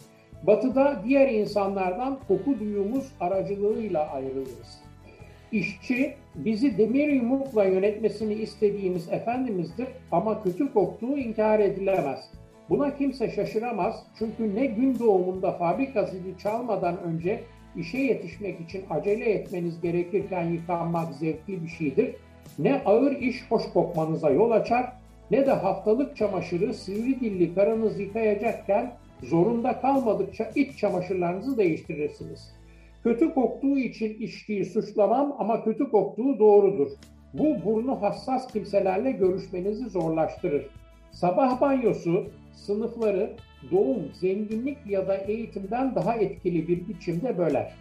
batıda 0.42 1.02
diğer 1.04 1.28
insanlardan 1.28 2.18
koku 2.28 2.60
duyumuz 2.60 3.12
aracılığıyla 3.20 4.08
ayrılırız. 4.08 4.82
İşçi 5.52 6.14
bizi 6.34 6.78
demir 6.78 7.08
yumrukla 7.08 7.64
yönetmesini 7.64 8.34
istediğimiz 8.34 9.12
efendimizdir 9.12 9.86
ama 10.12 10.42
kötü 10.42 10.72
koktuğu 10.72 11.18
inkar 11.18 11.60
edilemez. 11.60 12.30
Buna 12.70 12.96
kimse 12.96 13.30
şaşıramaz 13.30 14.06
çünkü 14.18 14.54
ne 14.54 14.66
gün 14.66 14.98
doğumunda 14.98 15.52
fabrika 15.52 16.04
zili 16.04 16.38
çalmadan 16.38 17.02
önce 17.02 17.44
işe 17.76 17.98
yetişmek 17.98 18.60
için 18.60 18.84
acele 18.90 19.24
etmeniz 19.24 19.80
gerekirken 19.80 20.44
yıkanmak 20.44 21.14
zevkli 21.14 21.62
bir 21.62 21.68
şeydir. 21.68 22.14
Ne 22.58 22.82
ağır 22.84 23.12
iş 23.12 23.50
hoş 23.50 23.62
kokmanıza 23.72 24.30
yol 24.30 24.50
açar 24.50 24.92
ne 25.30 25.46
de 25.46 25.52
haftalık 25.52 26.16
çamaşırı 26.16 26.74
sivri 26.74 27.20
dilli 27.20 27.54
karınız 27.54 28.00
yıkayacakken 28.00 28.92
zorunda 29.22 29.80
kalmadıkça 29.80 30.50
iç 30.54 30.78
çamaşırlarınızı 30.78 31.58
değiştirirsiniz. 31.58 32.52
Kötü 33.02 33.34
koktuğu 33.34 33.78
için 33.78 34.20
içtiği 34.20 34.64
suçlamam 34.64 35.36
ama 35.38 35.64
kötü 35.64 35.90
koktuğu 35.90 36.38
doğrudur. 36.38 36.88
Bu 37.34 37.64
burnu 37.64 38.02
hassas 38.02 38.52
kimselerle 38.52 39.10
görüşmenizi 39.10 39.90
zorlaştırır. 39.90 40.66
Sabah 41.12 41.60
banyosu 41.60 42.26
sınıfları 42.52 43.30
doğum, 43.70 44.14
zenginlik 44.14 44.78
ya 44.86 45.08
da 45.08 45.16
eğitimden 45.16 45.94
daha 45.94 46.14
etkili 46.14 46.68
bir 46.68 46.88
biçimde 46.88 47.38
böler. 47.38 47.72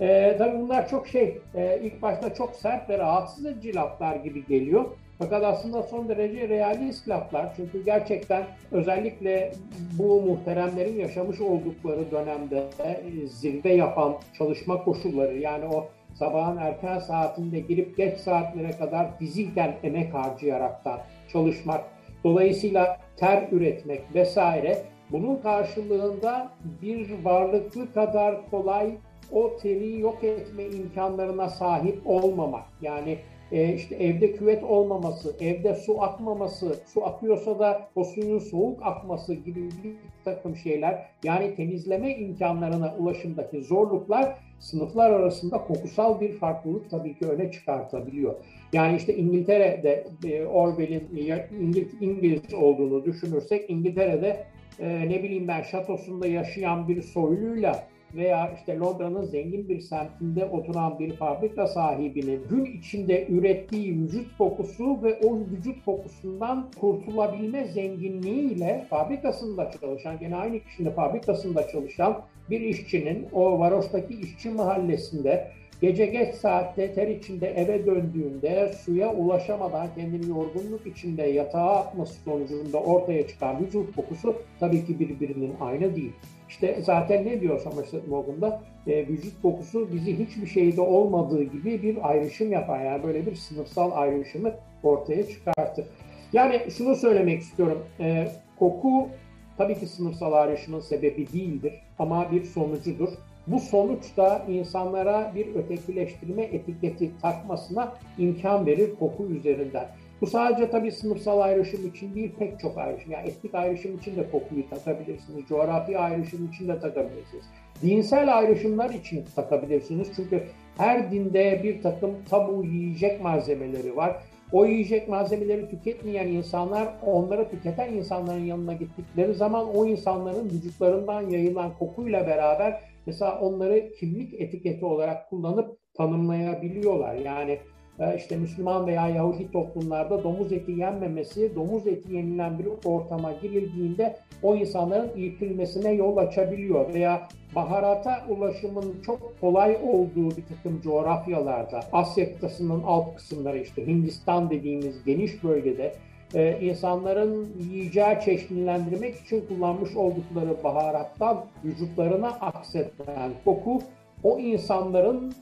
Ee, 0.00 0.34
tabii 0.38 0.58
bunlar 0.58 0.88
çok 0.88 1.08
şey, 1.08 1.38
e, 1.54 1.80
ilk 1.82 2.02
başta 2.02 2.34
çok 2.34 2.54
sert 2.54 2.90
ve 2.90 2.98
rahatsız 2.98 3.46
edici 3.46 3.74
laflar 3.74 4.16
gibi 4.16 4.46
geliyor. 4.46 4.84
Fakat 5.18 5.44
aslında 5.44 5.82
son 5.82 6.08
derece 6.08 6.48
realist 6.48 7.08
laflar. 7.08 7.52
Çünkü 7.56 7.84
gerçekten 7.84 8.44
özellikle 8.72 9.52
bu 9.98 10.22
muhteremlerin 10.22 10.96
yaşamış 10.96 11.40
oldukları 11.40 12.10
dönemde 12.10 12.64
e, 12.84 13.26
zirve 13.26 13.72
yapan 13.72 14.14
çalışma 14.38 14.84
koşulları 14.84 15.38
yani 15.38 15.64
o 15.64 15.88
sabahın 16.14 16.56
erken 16.56 16.98
saatinde 16.98 17.60
girip 17.60 17.96
geç 17.96 18.18
saatlere 18.18 18.70
kadar 18.70 19.18
fiziken 19.18 19.74
emek 19.82 20.14
harcayaraktan 20.14 21.00
çalışmak, 21.32 21.84
dolayısıyla 22.24 23.00
ter 23.16 23.48
üretmek 23.52 24.14
vesaire 24.14 24.82
bunun 25.10 25.36
karşılığında 25.36 26.50
bir 26.82 27.24
varlıklı 27.24 27.92
kadar 27.92 28.50
kolay 28.50 28.96
o 29.32 29.56
teri 29.56 30.00
yok 30.00 30.24
etme 30.24 30.64
imkanlarına 30.64 31.48
sahip 31.48 32.06
olmamak. 32.06 32.64
Yani 32.82 33.18
e, 33.54 33.74
işte 33.74 33.96
evde 33.96 34.32
küvet 34.32 34.64
olmaması, 34.64 35.36
evde 35.40 35.74
su 35.74 36.02
akmaması, 36.02 36.76
su 36.86 37.04
akıyorsa 37.04 37.58
da 37.58 37.88
o 37.94 38.04
suyun 38.04 38.38
soğuk 38.38 38.82
akması 38.82 39.34
gibi 39.34 39.60
bir 39.84 39.94
takım 40.24 40.56
şeyler 40.56 41.06
yani 41.24 41.54
temizleme 41.54 42.16
imkanlarına 42.16 42.94
ulaşımdaki 42.98 43.60
zorluklar 43.60 44.38
sınıflar 44.58 45.10
arasında 45.10 45.58
kokusal 45.58 46.20
bir 46.20 46.32
farklılık 46.32 46.90
tabii 46.90 47.18
ki 47.18 47.26
öne 47.26 47.52
çıkartabiliyor. 47.52 48.34
Yani 48.72 48.96
işte 48.96 49.16
İngiltere'de 49.16 50.06
e, 50.24 50.44
Orwell'in 50.44 51.08
İngiliz, 51.60 51.92
İngiliz 52.00 52.54
olduğunu 52.54 53.04
düşünürsek 53.04 53.70
İngiltere'de 53.70 54.44
e, 54.80 55.08
ne 55.08 55.22
bileyim 55.22 55.48
ben 55.48 55.62
şatosunda 55.62 56.26
yaşayan 56.26 56.88
bir 56.88 57.02
soyluyla 57.02 57.93
veya 58.14 58.52
işte 58.58 58.78
Londra'nın 58.78 59.24
zengin 59.24 59.68
bir 59.68 59.80
semtinde 59.80 60.44
oturan 60.44 60.98
bir 60.98 61.16
fabrika 61.16 61.66
sahibinin 61.66 62.48
gün 62.50 62.64
içinde 62.64 63.26
ürettiği 63.28 64.00
vücut 64.00 64.38
kokusu 64.38 65.02
ve 65.02 65.18
o 65.24 65.38
vücut 65.38 65.84
kokusundan 65.84 66.70
kurtulabilme 66.80 67.64
zenginliğiyle 67.64 68.86
fabrikasında 68.90 69.70
çalışan, 69.80 70.18
gene 70.18 70.36
aynı 70.36 70.60
kişinin 70.60 70.90
fabrikasında 70.90 71.68
çalışan 71.68 72.22
bir 72.50 72.60
işçinin 72.60 73.26
o 73.32 73.58
varoştaki 73.58 74.14
işçi 74.14 74.50
mahallesinde 74.50 75.50
Gece 75.80 76.06
geç 76.06 76.34
saatte 76.34 76.94
ter 76.94 77.08
içinde 77.08 77.48
eve 77.48 77.86
döndüğünde 77.86 78.72
suya 78.72 79.14
ulaşamadan 79.14 79.88
kendini 79.94 80.28
yorgunluk 80.28 80.86
içinde 80.86 81.22
yatağa 81.22 81.76
atması 81.76 82.14
sonucunda 82.14 82.78
ortaya 82.78 83.28
çıkan 83.28 83.64
vücut 83.64 83.96
kokusu 83.96 84.36
tabii 84.60 84.86
ki 84.86 85.00
birbirinin 85.00 85.54
aynı 85.60 85.96
değil. 85.96 86.12
İşte 86.54 86.78
zaten 86.82 87.26
ne 87.26 87.40
diyor 87.40 87.60
Somerset 87.60 88.08
Maugham 88.08 88.60
E, 88.86 89.08
vücut 89.08 89.42
kokusu 89.42 89.92
bizi 89.92 90.18
hiçbir 90.18 90.46
şeyde 90.46 90.80
olmadığı 90.80 91.42
gibi 91.42 91.82
bir 91.82 92.08
ayrışım 92.10 92.52
yapar. 92.52 92.84
Yani 92.84 93.02
böyle 93.02 93.26
bir 93.26 93.34
sınıfsal 93.34 93.92
ayrışımı 93.92 94.52
ortaya 94.82 95.26
çıkartır. 95.28 95.86
Yani 96.32 96.60
şunu 96.70 96.96
söylemek 96.96 97.40
istiyorum. 97.40 97.84
E, 98.00 98.28
koku 98.58 99.08
tabii 99.56 99.74
ki 99.74 99.86
sınıfsal 99.86 100.32
ayrışımın 100.32 100.80
sebebi 100.80 101.32
değildir 101.32 101.74
ama 101.98 102.32
bir 102.32 102.44
sonucudur. 102.44 103.08
Bu 103.46 103.60
sonuç 103.60 104.16
da 104.16 104.44
insanlara 104.48 105.32
bir 105.34 105.54
ötekileştirme 105.54 106.42
etiketi 106.42 107.10
takmasına 107.22 107.94
imkan 108.18 108.66
verir 108.66 108.90
koku 108.98 109.26
üzerinden. 109.26 109.86
Bu 110.24 110.28
sadece 110.28 110.70
tabii 110.70 110.92
sınıfsal 110.92 111.40
ayrışım 111.40 111.86
için 111.86 112.14
değil 112.14 112.32
pek 112.38 112.60
çok 112.60 112.78
ayrışım. 112.78 113.12
Yani 113.12 113.28
etnik 113.28 113.54
ayrışım 113.54 113.96
için 113.98 114.16
de 114.16 114.30
kokuyu 114.30 114.70
takabilirsiniz. 114.70 115.48
Coğrafi 115.48 115.98
ayrışım 115.98 116.48
için 116.48 116.68
de 116.68 116.80
takabilirsiniz. 116.80 117.44
Dinsel 117.82 118.38
ayrışımlar 118.38 118.90
için 118.90 119.24
takabilirsiniz. 119.36 120.08
Çünkü 120.16 120.42
her 120.76 121.10
dinde 121.10 121.60
bir 121.64 121.82
takım 121.82 122.10
tabu 122.30 122.64
yiyecek 122.64 123.20
malzemeleri 123.20 123.96
var. 123.96 124.16
O 124.52 124.66
yiyecek 124.66 125.08
malzemeleri 125.08 125.68
tüketmeyen 125.68 126.26
insanlar 126.26 126.88
onları 127.06 127.50
tüketen 127.50 127.92
insanların 127.92 128.44
yanına 128.44 128.72
gittikleri 128.72 129.34
zaman 129.34 129.76
o 129.76 129.86
insanların 129.86 130.50
vücutlarından 130.50 131.22
yayılan 131.22 131.78
kokuyla 131.78 132.26
beraber 132.26 132.80
mesela 133.06 133.40
onları 133.40 133.92
kimlik 133.92 134.40
etiketi 134.40 134.84
olarak 134.84 135.30
kullanıp 135.30 135.78
tanımlayabiliyorlar. 135.94 137.14
Yani 137.14 137.58
işte 138.16 138.36
Müslüman 138.36 138.86
veya 138.86 139.08
Yahudi 139.08 139.50
toplumlarda 139.50 140.24
domuz 140.24 140.52
eti 140.52 140.72
yenmemesi, 140.72 141.54
domuz 141.54 141.86
eti 141.86 142.14
yenilen 142.14 142.58
bir 142.58 142.66
ortama 142.84 143.32
girildiğinde 143.32 144.16
o 144.42 144.56
insanların 144.56 145.10
irkilmesine 145.16 145.92
yol 145.92 146.16
açabiliyor 146.16 146.94
veya 146.94 147.28
baharata 147.54 148.24
ulaşımın 148.28 148.94
çok 149.06 149.40
kolay 149.40 149.78
olduğu 149.82 150.30
bir 150.36 150.44
takım 150.46 150.80
coğrafyalarda, 150.80 151.80
Asya 151.92 152.32
kıtasının 152.32 152.82
alt 152.86 153.16
kısımları 153.16 153.58
işte 153.58 153.86
Hindistan 153.86 154.50
dediğimiz 154.50 155.04
geniş 155.04 155.44
bölgede 155.44 155.94
e, 156.34 156.60
insanların 156.60 157.48
yiyeceği 157.70 158.20
çeşitlendirmek 158.24 159.16
için 159.16 159.44
kullanmış 159.48 159.96
oldukları 159.96 160.64
baharattan 160.64 161.44
vücutlarına 161.64 162.28
akseden 162.28 163.30
koku 163.44 163.78
o 164.22 164.38
insanların 164.38 165.34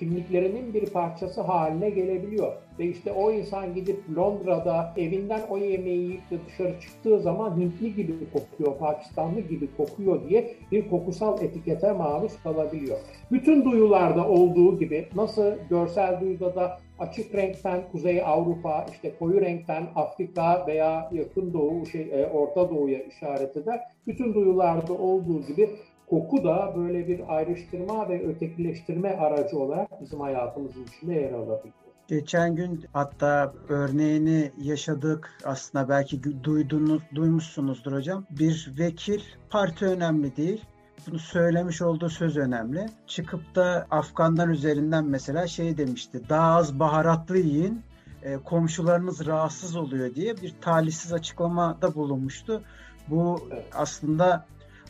kimliklerinin 0.00 0.74
bir 0.74 0.86
parçası 0.86 1.40
haline 1.40 1.90
gelebiliyor. 1.90 2.52
Ve 2.78 2.84
işte 2.84 3.12
o 3.12 3.32
insan 3.32 3.74
gidip 3.74 3.98
Londra'da 4.16 4.94
evinden 4.96 5.40
o 5.50 5.58
yemeği 5.58 6.00
yiyip 6.00 6.22
dışarı 6.46 6.80
çıktığı 6.80 7.20
zaman 7.20 7.60
Hintli 7.60 7.94
gibi 7.94 8.12
kokuyor, 8.32 8.78
Pakistanlı 8.78 9.40
gibi 9.40 9.68
kokuyor 9.76 10.28
diye 10.28 10.54
bir 10.72 10.90
kokusal 10.90 11.42
etikete 11.42 11.92
maruz 11.92 12.42
kalabiliyor. 12.42 12.98
Bütün 13.32 13.64
duyularda 13.64 14.28
olduğu 14.28 14.78
gibi 14.78 15.08
nasıl 15.14 15.52
görsel 15.70 16.20
duyuda 16.20 16.54
da 16.54 16.78
açık 16.98 17.34
renkten 17.34 17.82
Kuzey 17.92 18.22
Avrupa, 18.22 18.86
işte 18.92 19.12
koyu 19.18 19.40
renkten 19.40 19.86
Afrika 19.94 20.66
veya 20.66 21.10
yakın 21.12 21.52
doğu, 21.52 21.86
şey, 21.86 22.02
e, 22.02 22.26
Orta 22.26 22.70
Doğu'ya 22.70 23.02
işaret 23.02 23.56
eder. 23.56 23.80
Bütün 24.06 24.34
duyularda 24.34 24.92
olduğu 24.92 25.46
gibi 25.46 25.70
koku 26.10 26.44
da 26.44 26.72
böyle 26.76 27.08
bir 27.08 27.36
ayrıştırma 27.36 28.08
ve 28.08 28.26
ötekileştirme 28.26 29.16
aracı 29.16 29.58
olarak 29.58 30.00
bizim 30.00 30.20
hayatımızın 30.20 30.84
içinde 30.84 31.14
yer 31.14 31.32
alabiliyor. 31.32 31.74
Geçen 32.08 32.56
gün 32.56 32.84
hatta 32.92 33.52
örneğini 33.68 34.50
yaşadık 34.62 35.38
aslında 35.44 35.88
belki 35.88 36.44
duydunuz, 36.44 37.02
duymuşsunuzdur 37.14 37.92
hocam. 37.92 38.26
Bir 38.30 38.74
vekil 38.78 39.20
parti 39.50 39.86
önemli 39.86 40.36
değil 40.36 40.64
bunu 41.06 41.18
söylemiş 41.18 41.82
olduğu 41.82 42.08
söz 42.08 42.36
önemli. 42.36 42.86
Çıkıp 43.06 43.54
da 43.54 43.86
Afganlar 43.90 44.48
üzerinden 44.48 45.04
mesela 45.04 45.46
şey 45.46 45.78
demişti. 45.78 46.22
Daha 46.28 46.56
az 46.56 46.78
baharatlı 46.78 47.38
yiyin 47.38 47.82
e, 48.22 48.36
komşularınız 48.36 49.26
rahatsız 49.26 49.76
oluyor 49.76 50.14
diye 50.14 50.36
bir 50.36 50.54
talihsiz 50.60 51.12
açıklamada 51.12 51.94
bulunmuştu. 51.94 52.62
Bu 53.08 53.48
aslında 53.74 54.46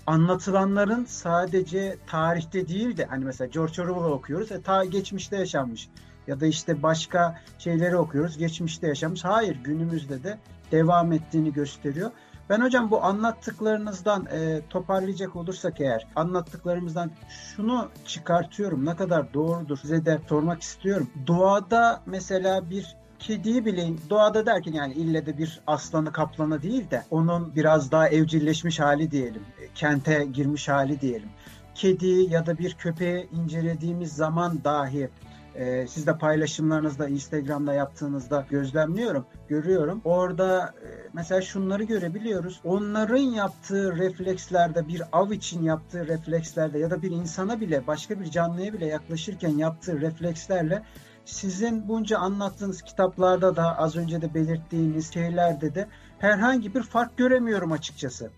anlatılanların 0.06 1.04
sadece 1.04 1.96
tarihte 2.06 2.68
değil 2.68 2.96
de 2.96 3.04
hani 3.04 3.24
mesela 3.24 3.48
George 3.48 3.82
Orwell'ı 3.82 4.14
okuyoruz. 4.14 4.52
E, 4.52 4.62
ta 4.62 4.84
geçmişte 4.84 5.36
yaşanmış. 5.36 5.88
Ya 6.26 6.40
da 6.40 6.46
işte 6.46 6.82
başka 6.82 7.40
şeyleri 7.58 7.96
okuyoruz. 7.96 8.38
Geçmişte 8.38 8.86
yaşanmış. 8.86 9.24
Hayır 9.24 9.56
günümüzde 9.64 10.22
de 10.22 10.38
devam 10.72 11.12
ettiğini 11.12 11.52
gösteriyor. 11.52 12.10
Ben 12.50 12.60
hocam 12.60 12.90
bu 12.90 13.04
anlattıklarınızdan 13.04 14.26
e, 14.26 14.60
toparlayacak 14.70 15.36
olursak 15.36 15.80
eğer 15.80 16.06
anlattıklarımızdan 16.16 17.10
şunu 17.28 17.88
çıkartıyorum. 18.06 18.86
Ne 18.86 18.96
kadar 18.96 19.34
doğrudur 19.34 19.76
size 19.78 20.04
de 20.04 20.18
sormak 20.28 20.62
istiyorum. 20.62 21.10
Doğada 21.26 22.02
mesela 22.06 22.70
bir 22.70 22.96
kediyi 23.20 23.64
bile 23.64 23.88
doğada 24.10 24.46
derken 24.46 24.72
yani 24.72 24.94
ille 24.94 25.26
de 25.26 25.38
bir 25.38 25.60
aslanı 25.66 26.12
kaplanı 26.12 26.62
değil 26.62 26.90
de 26.90 27.04
onun 27.10 27.54
biraz 27.56 27.92
daha 27.92 28.08
evcilleşmiş 28.08 28.80
hali 28.80 29.10
diyelim. 29.10 29.42
E, 29.60 29.68
kente 29.74 30.24
girmiş 30.32 30.68
hali 30.68 31.00
diyelim. 31.00 31.28
Kedi 31.74 32.06
ya 32.06 32.46
da 32.46 32.58
bir 32.58 32.74
köpeği 32.74 33.28
incelediğimiz 33.32 34.12
zaman 34.12 34.64
dahi 34.64 35.10
e, 35.54 35.86
siz 35.86 36.06
de 36.06 36.18
paylaşımlarınızda 36.18 37.08
Instagram'da 37.08 37.72
yaptığınızda 37.72 38.46
gözlemliyorum, 38.50 39.26
görüyorum. 39.48 40.00
Orada 40.04 40.74
e, 40.84 40.88
mesela 41.12 41.42
şunları 41.42 41.84
görebiliyoruz. 41.84 42.60
Onların 42.64 43.16
yaptığı 43.16 43.96
reflekslerde 43.96 44.88
bir 44.88 45.02
av 45.12 45.30
için 45.30 45.62
yaptığı 45.62 46.08
reflekslerde 46.08 46.78
ya 46.78 46.90
da 46.90 47.02
bir 47.02 47.10
insana 47.10 47.60
bile 47.60 47.86
başka 47.86 48.20
bir 48.20 48.30
canlıya 48.30 48.72
bile 48.72 48.86
yaklaşırken 48.86 49.58
yaptığı 49.58 50.00
reflekslerle 50.00 50.82
sizin 51.24 51.88
bunca 51.88 52.18
anlattığınız 52.18 52.82
kitaplarda 52.82 53.56
da 53.56 53.78
az 53.78 53.96
önce 53.96 54.22
de 54.22 54.34
belirttiğiniz 54.34 55.14
şeylerde 55.14 55.74
de 55.74 55.88
herhangi 56.18 56.74
bir 56.74 56.82
fark 56.82 57.16
göremiyorum 57.16 57.72
açıkçası. 57.72 58.30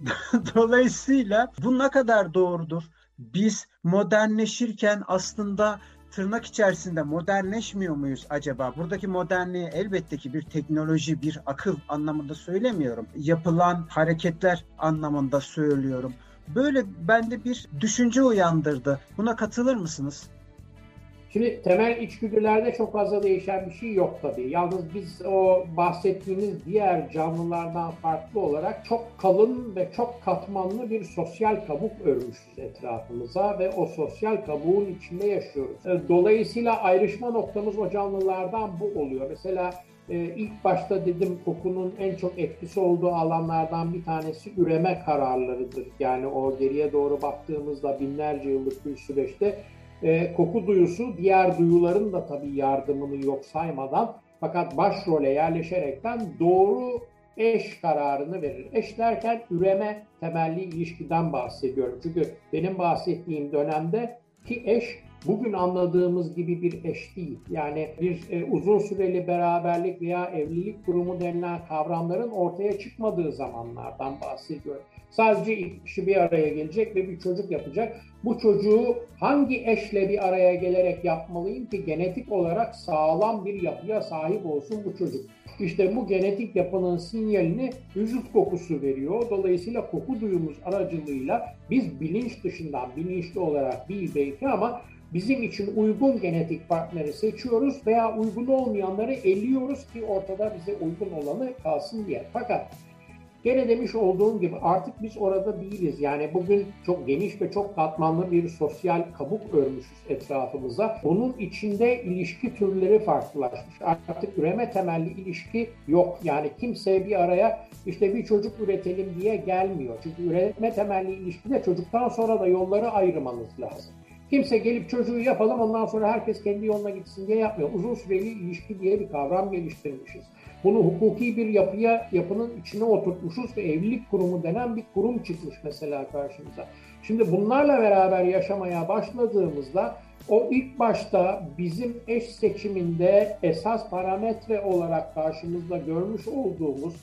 Dolayısıyla 0.54 1.52
bu 1.62 1.78
ne 1.78 1.88
kadar 1.90 2.34
doğrudur? 2.34 2.82
Biz 3.18 3.66
modernleşirken 3.84 5.02
aslında 5.06 5.80
tırnak 6.10 6.46
içerisinde 6.46 7.02
modernleşmiyor 7.02 7.96
muyuz 7.96 8.26
acaba? 8.30 8.72
Buradaki 8.76 9.06
modernliği 9.06 9.66
elbette 9.72 10.16
ki 10.16 10.34
bir 10.34 10.42
teknoloji, 10.42 11.22
bir 11.22 11.40
akıl 11.46 11.76
anlamında 11.88 12.34
söylemiyorum. 12.34 13.06
Yapılan 13.16 13.86
hareketler 13.88 14.64
anlamında 14.78 15.40
söylüyorum. 15.40 16.14
Böyle 16.54 16.84
bende 17.08 17.44
bir 17.44 17.68
düşünce 17.80 18.22
uyandırdı. 18.22 19.00
Buna 19.16 19.36
katılır 19.36 19.76
mısınız? 19.76 20.28
Şimdi 21.32 21.62
temel 21.62 22.02
içgüdülerde 22.02 22.72
çok 22.72 22.92
fazla 22.92 23.22
değişen 23.22 23.66
bir 23.66 23.74
şey 23.74 23.94
yok 23.94 24.18
tabii. 24.22 24.50
Yalnız 24.50 24.94
biz 24.94 25.22
o 25.26 25.64
bahsettiğimiz 25.76 26.66
diğer 26.66 27.10
canlılardan 27.10 27.90
farklı 27.90 28.40
olarak 28.40 28.84
çok 28.84 29.18
kalın 29.18 29.76
ve 29.76 29.88
çok 29.96 30.22
katmanlı 30.24 30.90
bir 30.90 31.04
sosyal 31.04 31.66
kabuk 31.66 31.92
örmüşüz 32.04 32.58
etrafımıza 32.58 33.58
ve 33.58 33.70
o 33.70 33.86
sosyal 33.86 34.36
kabuğun 34.36 34.96
içinde 34.98 35.26
yaşıyoruz. 35.26 35.86
E, 35.86 36.08
dolayısıyla 36.08 36.82
ayrışma 36.82 37.30
noktamız 37.30 37.78
o 37.78 37.90
canlılardan 37.90 38.70
bu 38.80 39.00
oluyor. 39.00 39.26
Mesela 39.30 39.74
e, 40.08 40.16
ilk 40.16 40.64
başta 40.64 41.06
dedim 41.06 41.38
kokunun 41.44 41.94
en 41.98 42.16
çok 42.16 42.38
etkisi 42.38 42.80
olduğu 42.80 43.12
alanlardan 43.12 43.94
bir 43.94 44.04
tanesi 44.04 44.52
üreme 44.56 45.02
kararlarıdır. 45.06 45.86
Yani 46.00 46.26
o 46.26 46.58
geriye 46.58 46.92
doğru 46.92 47.22
baktığımızda 47.22 48.00
binlerce 48.00 48.50
yıllık 48.50 48.86
bir 48.86 48.96
süreçte 48.96 49.58
e, 50.02 50.32
koku 50.32 50.66
duyusu 50.66 51.16
diğer 51.16 51.58
duyuların 51.58 52.12
da 52.12 52.26
tabii 52.26 52.56
yardımını 52.56 53.26
yok 53.26 53.44
saymadan 53.44 54.16
fakat 54.40 54.76
başrole 54.76 55.30
yerleşerekten 55.30 56.20
doğru 56.40 57.00
eş 57.36 57.80
kararını 57.80 58.42
verir. 58.42 58.66
Eş 58.72 58.98
derken 58.98 59.42
üreme 59.50 60.06
temelli 60.20 60.60
ilişkiden 60.60 61.32
bahsediyorum. 61.32 62.00
Çünkü 62.02 62.34
benim 62.52 62.78
bahsettiğim 62.78 63.52
dönemde 63.52 64.18
ki 64.46 64.62
eş 64.64 64.98
bugün 65.26 65.52
anladığımız 65.52 66.34
gibi 66.34 66.62
bir 66.62 66.84
eş 66.84 67.16
değil. 67.16 67.38
Yani 67.50 67.88
bir 68.00 68.30
e, 68.30 68.44
uzun 68.44 68.78
süreli 68.78 69.28
beraberlik 69.28 70.02
veya 70.02 70.24
evlilik 70.24 70.86
kurumu 70.86 71.20
denilen 71.20 71.58
kavramların 71.68 72.30
ortaya 72.30 72.78
çıkmadığı 72.78 73.32
zamanlardan 73.32 74.14
bahsediyorum. 74.20 74.82
Sadece 75.10 75.58
iki 75.58 75.84
kişi 75.84 76.06
bir 76.06 76.16
araya 76.16 76.48
gelecek 76.48 76.96
ve 76.96 77.08
bir 77.08 77.18
çocuk 77.18 77.50
yapacak. 77.50 77.96
Bu 78.24 78.38
çocuğu 78.38 78.96
hangi 79.20 79.62
eşle 79.66 80.08
bir 80.08 80.28
araya 80.28 80.54
gelerek 80.54 81.04
yapmalıyım 81.04 81.66
ki 81.66 81.84
genetik 81.84 82.32
olarak 82.32 82.76
sağlam 82.76 83.44
bir 83.44 83.62
yapıya 83.62 84.02
sahip 84.02 84.46
olsun 84.46 84.82
bu 84.84 84.96
çocuk. 84.98 85.24
İşte 85.60 85.96
bu 85.96 86.06
genetik 86.06 86.56
yapının 86.56 86.96
sinyalini 86.96 87.70
vücut 87.96 88.32
kokusu 88.32 88.82
veriyor. 88.82 89.30
Dolayısıyla 89.30 89.90
koku 89.90 90.20
duyumuz 90.20 90.56
aracılığıyla 90.64 91.54
biz 91.70 92.00
bilinç 92.00 92.44
dışından 92.44 92.88
bilinçli 92.96 93.40
olarak 93.40 93.88
değil 93.88 94.10
belki 94.14 94.48
ama 94.48 94.82
bizim 95.14 95.42
için 95.42 95.76
uygun 95.76 96.20
genetik 96.20 96.68
partneri 96.68 97.12
seçiyoruz 97.12 97.86
veya 97.86 98.18
uygun 98.18 98.46
olmayanları 98.46 99.12
eliyoruz 99.12 99.86
ki 99.92 100.04
ortada 100.04 100.52
bize 100.58 100.72
uygun 100.72 101.22
olanı 101.22 101.52
kalsın 101.62 102.06
diye. 102.06 102.24
Fakat 102.32 102.72
Gene 103.44 103.68
demiş 103.68 103.94
olduğum 103.94 104.40
gibi 104.40 104.56
artık 104.62 105.02
biz 105.02 105.16
orada 105.18 105.60
değiliz. 105.60 106.00
Yani 106.00 106.30
bugün 106.34 106.66
çok 106.86 107.06
geniş 107.06 107.40
ve 107.42 107.52
çok 107.52 107.76
katmanlı 107.76 108.32
bir 108.32 108.48
sosyal 108.48 109.04
kabuk 109.18 109.54
örmüşüz 109.54 109.98
etrafımıza. 110.08 111.00
Bunun 111.04 111.34
içinde 111.38 112.02
ilişki 112.02 112.54
türleri 112.54 112.98
farklılaşmış. 112.98 113.82
Artık 114.08 114.38
üreme 114.38 114.70
temelli 114.70 115.20
ilişki 115.20 115.70
yok. 115.88 116.18
Yani 116.24 116.50
kimse 116.60 117.06
bir 117.06 117.22
araya 117.22 117.66
işte 117.86 118.14
bir 118.14 118.24
çocuk 118.24 118.60
üretelim 118.60 119.14
diye 119.20 119.36
gelmiyor. 119.36 119.94
Çünkü 120.02 120.22
üreme 120.22 120.74
temelli 120.74 121.12
ilişkide 121.12 121.62
çocuktan 121.62 122.08
sonra 122.08 122.40
da 122.40 122.46
yolları 122.46 122.90
ayırmanız 122.90 123.60
lazım. 123.60 123.92
Kimse 124.30 124.58
gelip 124.58 124.90
çocuğu 124.90 125.18
yapalım 125.18 125.60
ondan 125.60 125.86
sonra 125.86 126.12
herkes 126.12 126.42
kendi 126.42 126.66
yoluna 126.66 126.90
gitsin 126.90 127.26
diye 127.26 127.38
yapmıyor. 127.38 127.70
Uzun 127.74 127.94
süreli 127.94 128.28
ilişki 128.28 128.80
diye 128.80 129.00
bir 129.00 129.08
kavram 129.08 129.50
geliştirmişiz. 129.50 130.24
Bunu 130.64 130.78
hukuki 130.78 131.36
bir 131.36 131.46
yapıya, 131.46 132.08
yapının 132.12 132.60
içine 132.60 132.84
oturtmuşuz 132.84 133.56
ve 133.56 133.62
evlilik 133.62 134.10
kurumu 134.10 134.42
denen 134.42 134.76
bir 134.76 134.84
kurum 134.94 135.22
çıkmış 135.22 135.54
mesela 135.64 136.08
karşımıza. 136.08 136.66
Şimdi 137.02 137.32
bunlarla 137.32 137.78
beraber 137.78 138.24
yaşamaya 138.24 138.88
başladığımızda 138.88 139.96
o 140.28 140.48
ilk 140.50 140.78
başta 140.78 141.48
bizim 141.58 141.96
eş 142.08 142.24
seçiminde 142.24 143.38
esas 143.42 143.90
parametre 143.90 144.60
olarak 144.60 145.14
karşımızda 145.14 145.78
görmüş 145.78 146.28
olduğumuz 146.28 146.94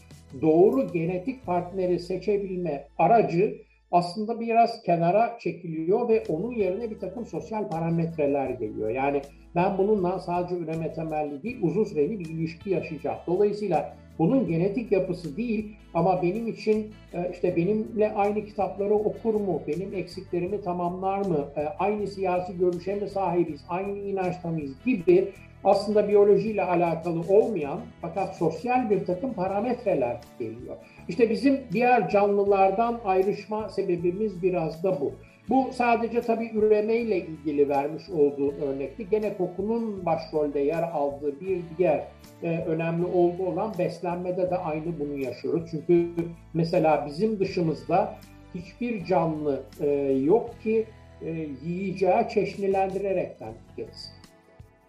doğru 0.41 0.91
genetik 0.93 1.45
partneri 1.45 1.99
seçebilme 1.99 2.87
aracı 2.97 3.66
aslında 3.91 4.39
biraz 4.39 4.81
kenara 4.81 5.37
çekiliyor 5.39 6.09
ve 6.09 6.23
onun 6.29 6.51
yerine 6.51 6.91
bir 6.91 6.99
takım 6.99 7.25
sosyal 7.25 7.69
parametreler 7.69 8.49
geliyor. 8.49 8.89
Yani 8.89 9.21
ben 9.55 9.77
bununla 9.77 10.19
sadece 10.19 10.55
üreme 10.55 10.93
temelli 10.93 11.43
değil 11.43 11.57
uzun 11.61 11.83
süreli 11.83 12.19
bir 12.19 12.25
ilişki 12.25 12.69
yaşayacağım. 12.69 13.17
Dolayısıyla 13.27 13.95
bunun 14.19 14.47
genetik 14.47 14.91
yapısı 14.91 15.37
değil 15.37 15.75
ama 15.93 16.21
benim 16.21 16.47
için 16.47 16.91
e, 17.13 17.31
işte 17.31 17.55
benimle 17.55 18.11
aynı 18.11 18.45
kitapları 18.45 18.93
okur 18.93 19.33
mu, 19.33 19.61
benim 19.67 19.93
eksiklerimi 19.93 20.61
tamamlar 20.61 21.17
mı, 21.17 21.47
e, 21.55 21.61
aynı 21.79 22.07
siyasi 22.07 22.57
görüşe 22.57 22.95
mi 22.95 23.09
sahibiz, 23.09 23.61
aynı 23.69 23.97
inançta 23.97 24.49
mıyız 24.49 24.71
gibi 24.85 25.31
aslında 25.63 26.07
biyolojiyle 26.07 26.63
alakalı 26.63 27.21
olmayan 27.29 27.79
fakat 28.01 28.35
sosyal 28.35 28.89
bir 28.89 29.05
takım 29.05 29.33
parametreler 29.33 30.17
geliyor. 30.39 30.75
İşte 31.07 31.29
bizim 31.29 31.59
diğer 31.71 32.09
canlılardan 32.09 32.99
ayrışma 33.05 33.69
sebebimiz 33.69 34.43
biraz 34.43 34.83
da 34.83 35.01
bu. 35.01 35.13
Bu 35.49 35.69
sadece 35.73 36.21
tabii 36.21 36.51
üremeyle 36.53 37.17
ilgili 37.17 37.69
vermiş 37.69 38.09
olduğu 38.09 38.51
örnekti. 38.51 39.09
Gene 39.09 39.37
kokunun 39.37 40.05
başrolde 40.05 40.59
yer 40.59 40.83
aldığı 40.83 41.39
bir 41.41 41.61
diğer 41.77 42.03
e, 42.43 42.57
önemli 42.57 43.05
olgu 43.05 43.47
olan 43.47 43.73
beslenmede 43.79 44.51
de 44.51 44.57
aynı 44.57 44.99
bunu 44.99 45.17
yaşıyoruz. 45.17 45.67
Çünkü 45.71 46.09
mesela 46.53 47.05
bizim 47.07 47.39
dışımızda 47.39 48.15
hiçbir 48.55 49.05
canlı 49.05 49.63
e, 49.81 49.89
yok 50.25 50.61
ki 50.63 50.85
e, 51.21 51.47
yiyeceği 51.65 52.29
çeşnilendirerekten 52.33 53.53
tüketsin. 53.69 54.16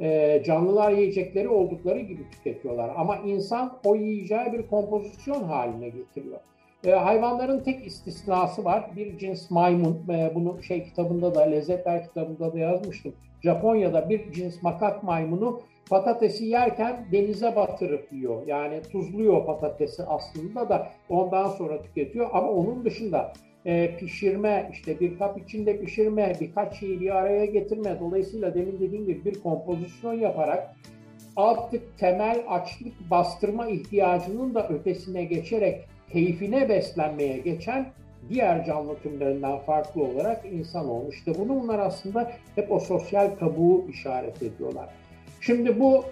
E, 0.00 0.42
canlılar 0.46 0.90
yiyecekleri 0.90 1.48
oldukları 1.48 2.00
gibi 2.00 2.30
tüketiyorlar 2.30 2.90
ama 2.96 3.16
insan 3.16 3.78
o 3.84 3.96
yiyeceği 3.96 4.52
bir 4.52 4.66
kompozisyon 4.66 5.42
haline 5.42 5.88
getiriyor. 5.88 6.40
E, 6.84 6.90
hayvanların 6.90 7.60
tek 7.60 7.86
istisnası 7.86 8.64
var. 8.64 8.90
Bir 8.96 9.18
cins 9.18 9.50
maymun. 9.50 10.02
E, 10.08 10.32
bunu 10.34 10.62
şey 10.62 10.84
kitabında 10.84 11.34
da, 11.34 11.40
Lezzetler 11.40 12.04
kitabında 12.08 12.52
da 12.52 12.58
yazmıştım. 12.58 13.14
Japonya'da 13.42 14.10
bir 14.10 14.32
cins 14.32 14.62
makak 14.62 15.02
maymunu 15.02 15.60
patatesi 15.90 16.44
yerken 16.44 17.06
denize 17.12 17.56
batırıp 17.56 18.12
yiyor. 18.12 18.46
Yani 18.46 18.82
tuzluyor 18.82 19.46
patatesi 19.46 20.02
aslında 20.02 20.68
da 20.68 20.88
ondan 21.08 21.48
sonra 21.48 21.82
tüketiyor. 21.82 22.28
Ama 22.32 22.50
onun 22.50 22.84
dışında 22.84 23.32
e, 23.66 23.96
pişirme, 23.96 24.70
işte 24.72 25.00
bir 25.00 25.18
kap 25.18 25.38
içinde 25.38 25.80
pişirme, 25.80 26.32
birkaç 26.40 26.78
şeyi 26.80 27.00
bir 27.00 27.16
araya 27.16 27.44
getirme. 27.44 28.00
Dolayısıyla 28.00 28.54
demin 28.54 28.80
dediğim 28.80 29.06
gibi 29.06 29.24
bir 29.24 29.40
kompozisyon 29.40 30.14
yaparak 30.14 30.74
artık 31.36 31.98
temel 31.98 32.44
açlık 32.48 33.10
bastırma 33.10 33.68
ihtiyacının 33.68 34.54
da 34.54 34.68
ötesine 34.68 35.24
geçerek 35.24 35.84
keyfine 36.12 36.68
beslenmeye 36.68 37.38
geçen 37.38 37.86
diğer 38.28 38.64
canlı 38.64 38.98
türlerinden 38.98 39.58
farklı 39.58 40.04
olarak 40.04 40.44
insan 40.52 40.88
olmuş. 40.88 41.16
İşte 41.16 41.32
bunu 41.38 41.62
bunlar 41.62 41.78
aslında 41.78 42.32
hep 42.54 42.72
o 42.72 42.80
sosyal 42.80 43.30
kabuğu 43.36 43.86
işaret 43.90 44.42
ediyorlar. 44.42 44.88
Şimdi 45.40 45.80
bu 45.80 46.04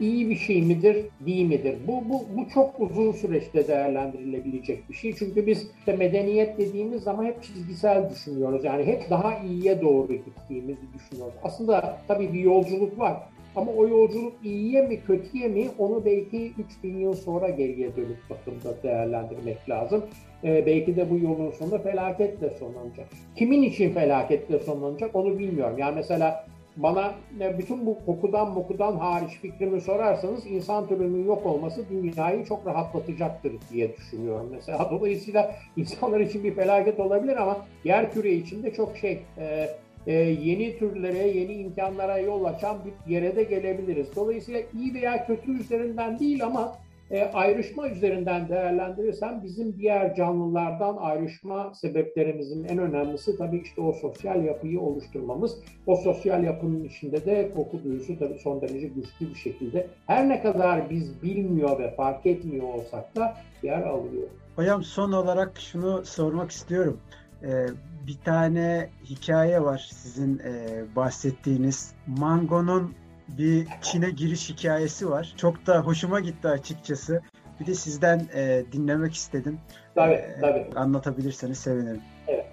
iyi 0.00 0.30
bir 0.30 0.36
şey 0.36 0.62
midir, 0.62 1.06
değil 1.20 1.46
midir? 1.46 1.78
Bu, 1.86 2.08
bu, 2.08 2.24
bu 2.36 2.48
çok 2.48 2.80
uzun 2.80 3.12
süreçte 3.12 3.68
değerlendirilebilecek 3.68 4.88
bir 4.88 4.94
şey. 4.94 5.14
Çünkü 5.14 5.46
biz 5.46 5.70
işte 5.78 5.96
medeniyet 5.96 6.58
dediğimiz 6.58 7.02
zaman 7.02 7.24
hep 7.24 7.42
çizgisel 7.42 8.10
düşünüyoruz. 8.10 8.64
Yani 8.64 8.84
hep 8.84 9.10
daha 9.10 9.38
iyiye 9.38 9.82
doğru 9.82 10.12
gittiğimizi 10.12 10.92
düşünüyoruz. 10.94 11.34
Aslında 11.42 11.98
tabii 12.08 12.32
bir 12.32 12.40
yolculuk 12.40 12.98
var. 12.98 13.16
Ama 13.56 13.72
o 13.72 13.88
yolculuk 13.88 14.32
iyiye 14.44 14.82
mi 14.82 15.00
kötüye 15.00 15.48
mi 15.48 15.68
onu 15.78 16.04
belki 16.04 16.52
3000 16.58 16.98
yıl 16.98 17.14
sonra 17.14 17.48
geriye 17.48 17.96
dönüp 17.96 18.18
bakımda 18.30 18.82
değerlendirmek 18.82 19.68
lazım. 19.68 20.04
Ee, 20.44 20.66
belki 20.66 20.96
de 20.96 21.10
bu 21.10 21.18
yolun 21.18 21.50
sonunda 21.50 21.78
felaketle 21.78 22.50
sonlanacak. 22.50 23.06
Kimin 23.36 23.62
için 23.62 23.90
felaketle 23.90 24.58
sonlanacak 24.58 25.16
onu 25.16 25.38
bilmiyorum. 25.38 25.78
Yani 25.78 25.94
mesela 25.94 26.46
bana 26.76 27.14
bütün 27.58 27.86
bu 27.86 27.98
kokudan 28.06 28.50
mokudan 28.50 28.96
hariç 28.96 29.30
fikrimi 29.30 29.80
sorarsanız 29.80 30.46
insan 30.46 30.88
türünün 30.88 31.24
yok 31.24 31.46
olması 31.46 31.84
dünyayı 31.90 32.44
çok 32.44 32.66
rahatlatacaktır 32.66 33.52
diye 33.72 33.96
düşünüyorum 33.96 34.48
mesela. 34.52 34.90
Dolayısıyla 34.90 35.54
insanlar 35.76 36.20
için 36.20 36.44
bir 36.44 36.54
felaket 36.54 37.00
olabilir 37.00 37.36
ama 37.36 37.66
yer 37.84 38.12
küre 38.12 38.32
içinde 38.32 38.74
çok 38.74 38.96
şey 38.96 39.22
e, 39.38 39.68
e, 40.06 40.12
yeni 40.14 40.78
türlere, 40.78 41.28
yeni 41.28 41.52
imkanlara 41.52 42.18
yol 42.18 42.44
açan 42.44 42.78
bir 42.84 43.12
yere 43.12 43.36
de 43.36 43.42
gelebiliriz. 43.42 44.16
Dolayısıyla 44.16 44.60
iyi 44.74 44.94
veya 44.94 45.26
kötü 45.26 45.60
üzerinden 45.60 46.18
değil 46.18 46.44
ama 46.44 46.78
e, 47.10 47.24
ayrışma 47.24 47.88
üzerinden 47.88 48.48
değerlendirirsem 48.48 49.42
bizim 49.44 49.78
diğer 49.78 50.14
canlılardan 50.14 50.96
ayrışma 50.96 51.74
sebeplerimizin 51.74 52.64
en 52.64 52.78
önemlisi 52.78 53.38
tabii 53.38 53.58
işte 53.58 53.80
o 53.80 53.92
sosyal 53.92 54.44
yapıyı 54.44 54.80
oluşturmamız. 54.80 55.58
O 55.86 55.96
sosyal 55.96 56.44
yapının 56.44 56.84
içinde 56.84 57.26
de 57.26 57.52
koku 57.56 57.84
duyusu 57.84 58.18
tabii 58.18 58.38
son 58.38 58.60
derece 58.60 58.86
güçlü 58.88 59.30
bir 59.30 59.34
şekilde 59.34 59.86
her 60.06 60.28
ne 60.28 60.42
kadar 60.42 60.90
biz 60.90 61.22
bilmiyor 61.22 61.78
ve 61.78 61.94
fark 61.94 62.26
etmiyor 62.26 62.74
olsak 62.74 63.16
da 63.16 63.34
yer 63.62 63.82
alıyor. 63.82 64.28
Hocam 64.56 64.82
son 64.82 65.12
olarak 65.12 65.58
şunu 65.58 66.04
sormak 66.04 66.50
istiyorum. 66.50 67.00
Ee, 67.42 67.66
bir 68.06 68.18
tane 68.24 68.90
hikaye 69.04 69.62
var 69.62 69.88
sizin 69.92 70.38
e, 70.38 70.84
bahsettiğiniz. 70.96 71.94
Mango'nun 72.06 72.94
bir 73.28 73.68
Çin'e 73.82 74.10
giriş 74.10 74.50
hikayesi 74.50 75.10
var. 75.10 75.34
Çok 75.36 75.66
da 75.66 75.80
hoşuma 75.80 76.20
gitti 76.20 76.48
açıkçası. 76.48 77.22
Bir 77.60 77.66
de 77.66 77.74
sizden 77.74 78.28
e, 78.34 78.62
dinlemek 78.72 79.14
istedim. 79.14 79.58
Tabii, 79.94 80.14
e, 80.14 80.40
tabii. 80.40 80.66
Anlatabilirseniz 80.76 81.58
sevinirim. 81.58 82.00
Evet. 82.28 82.46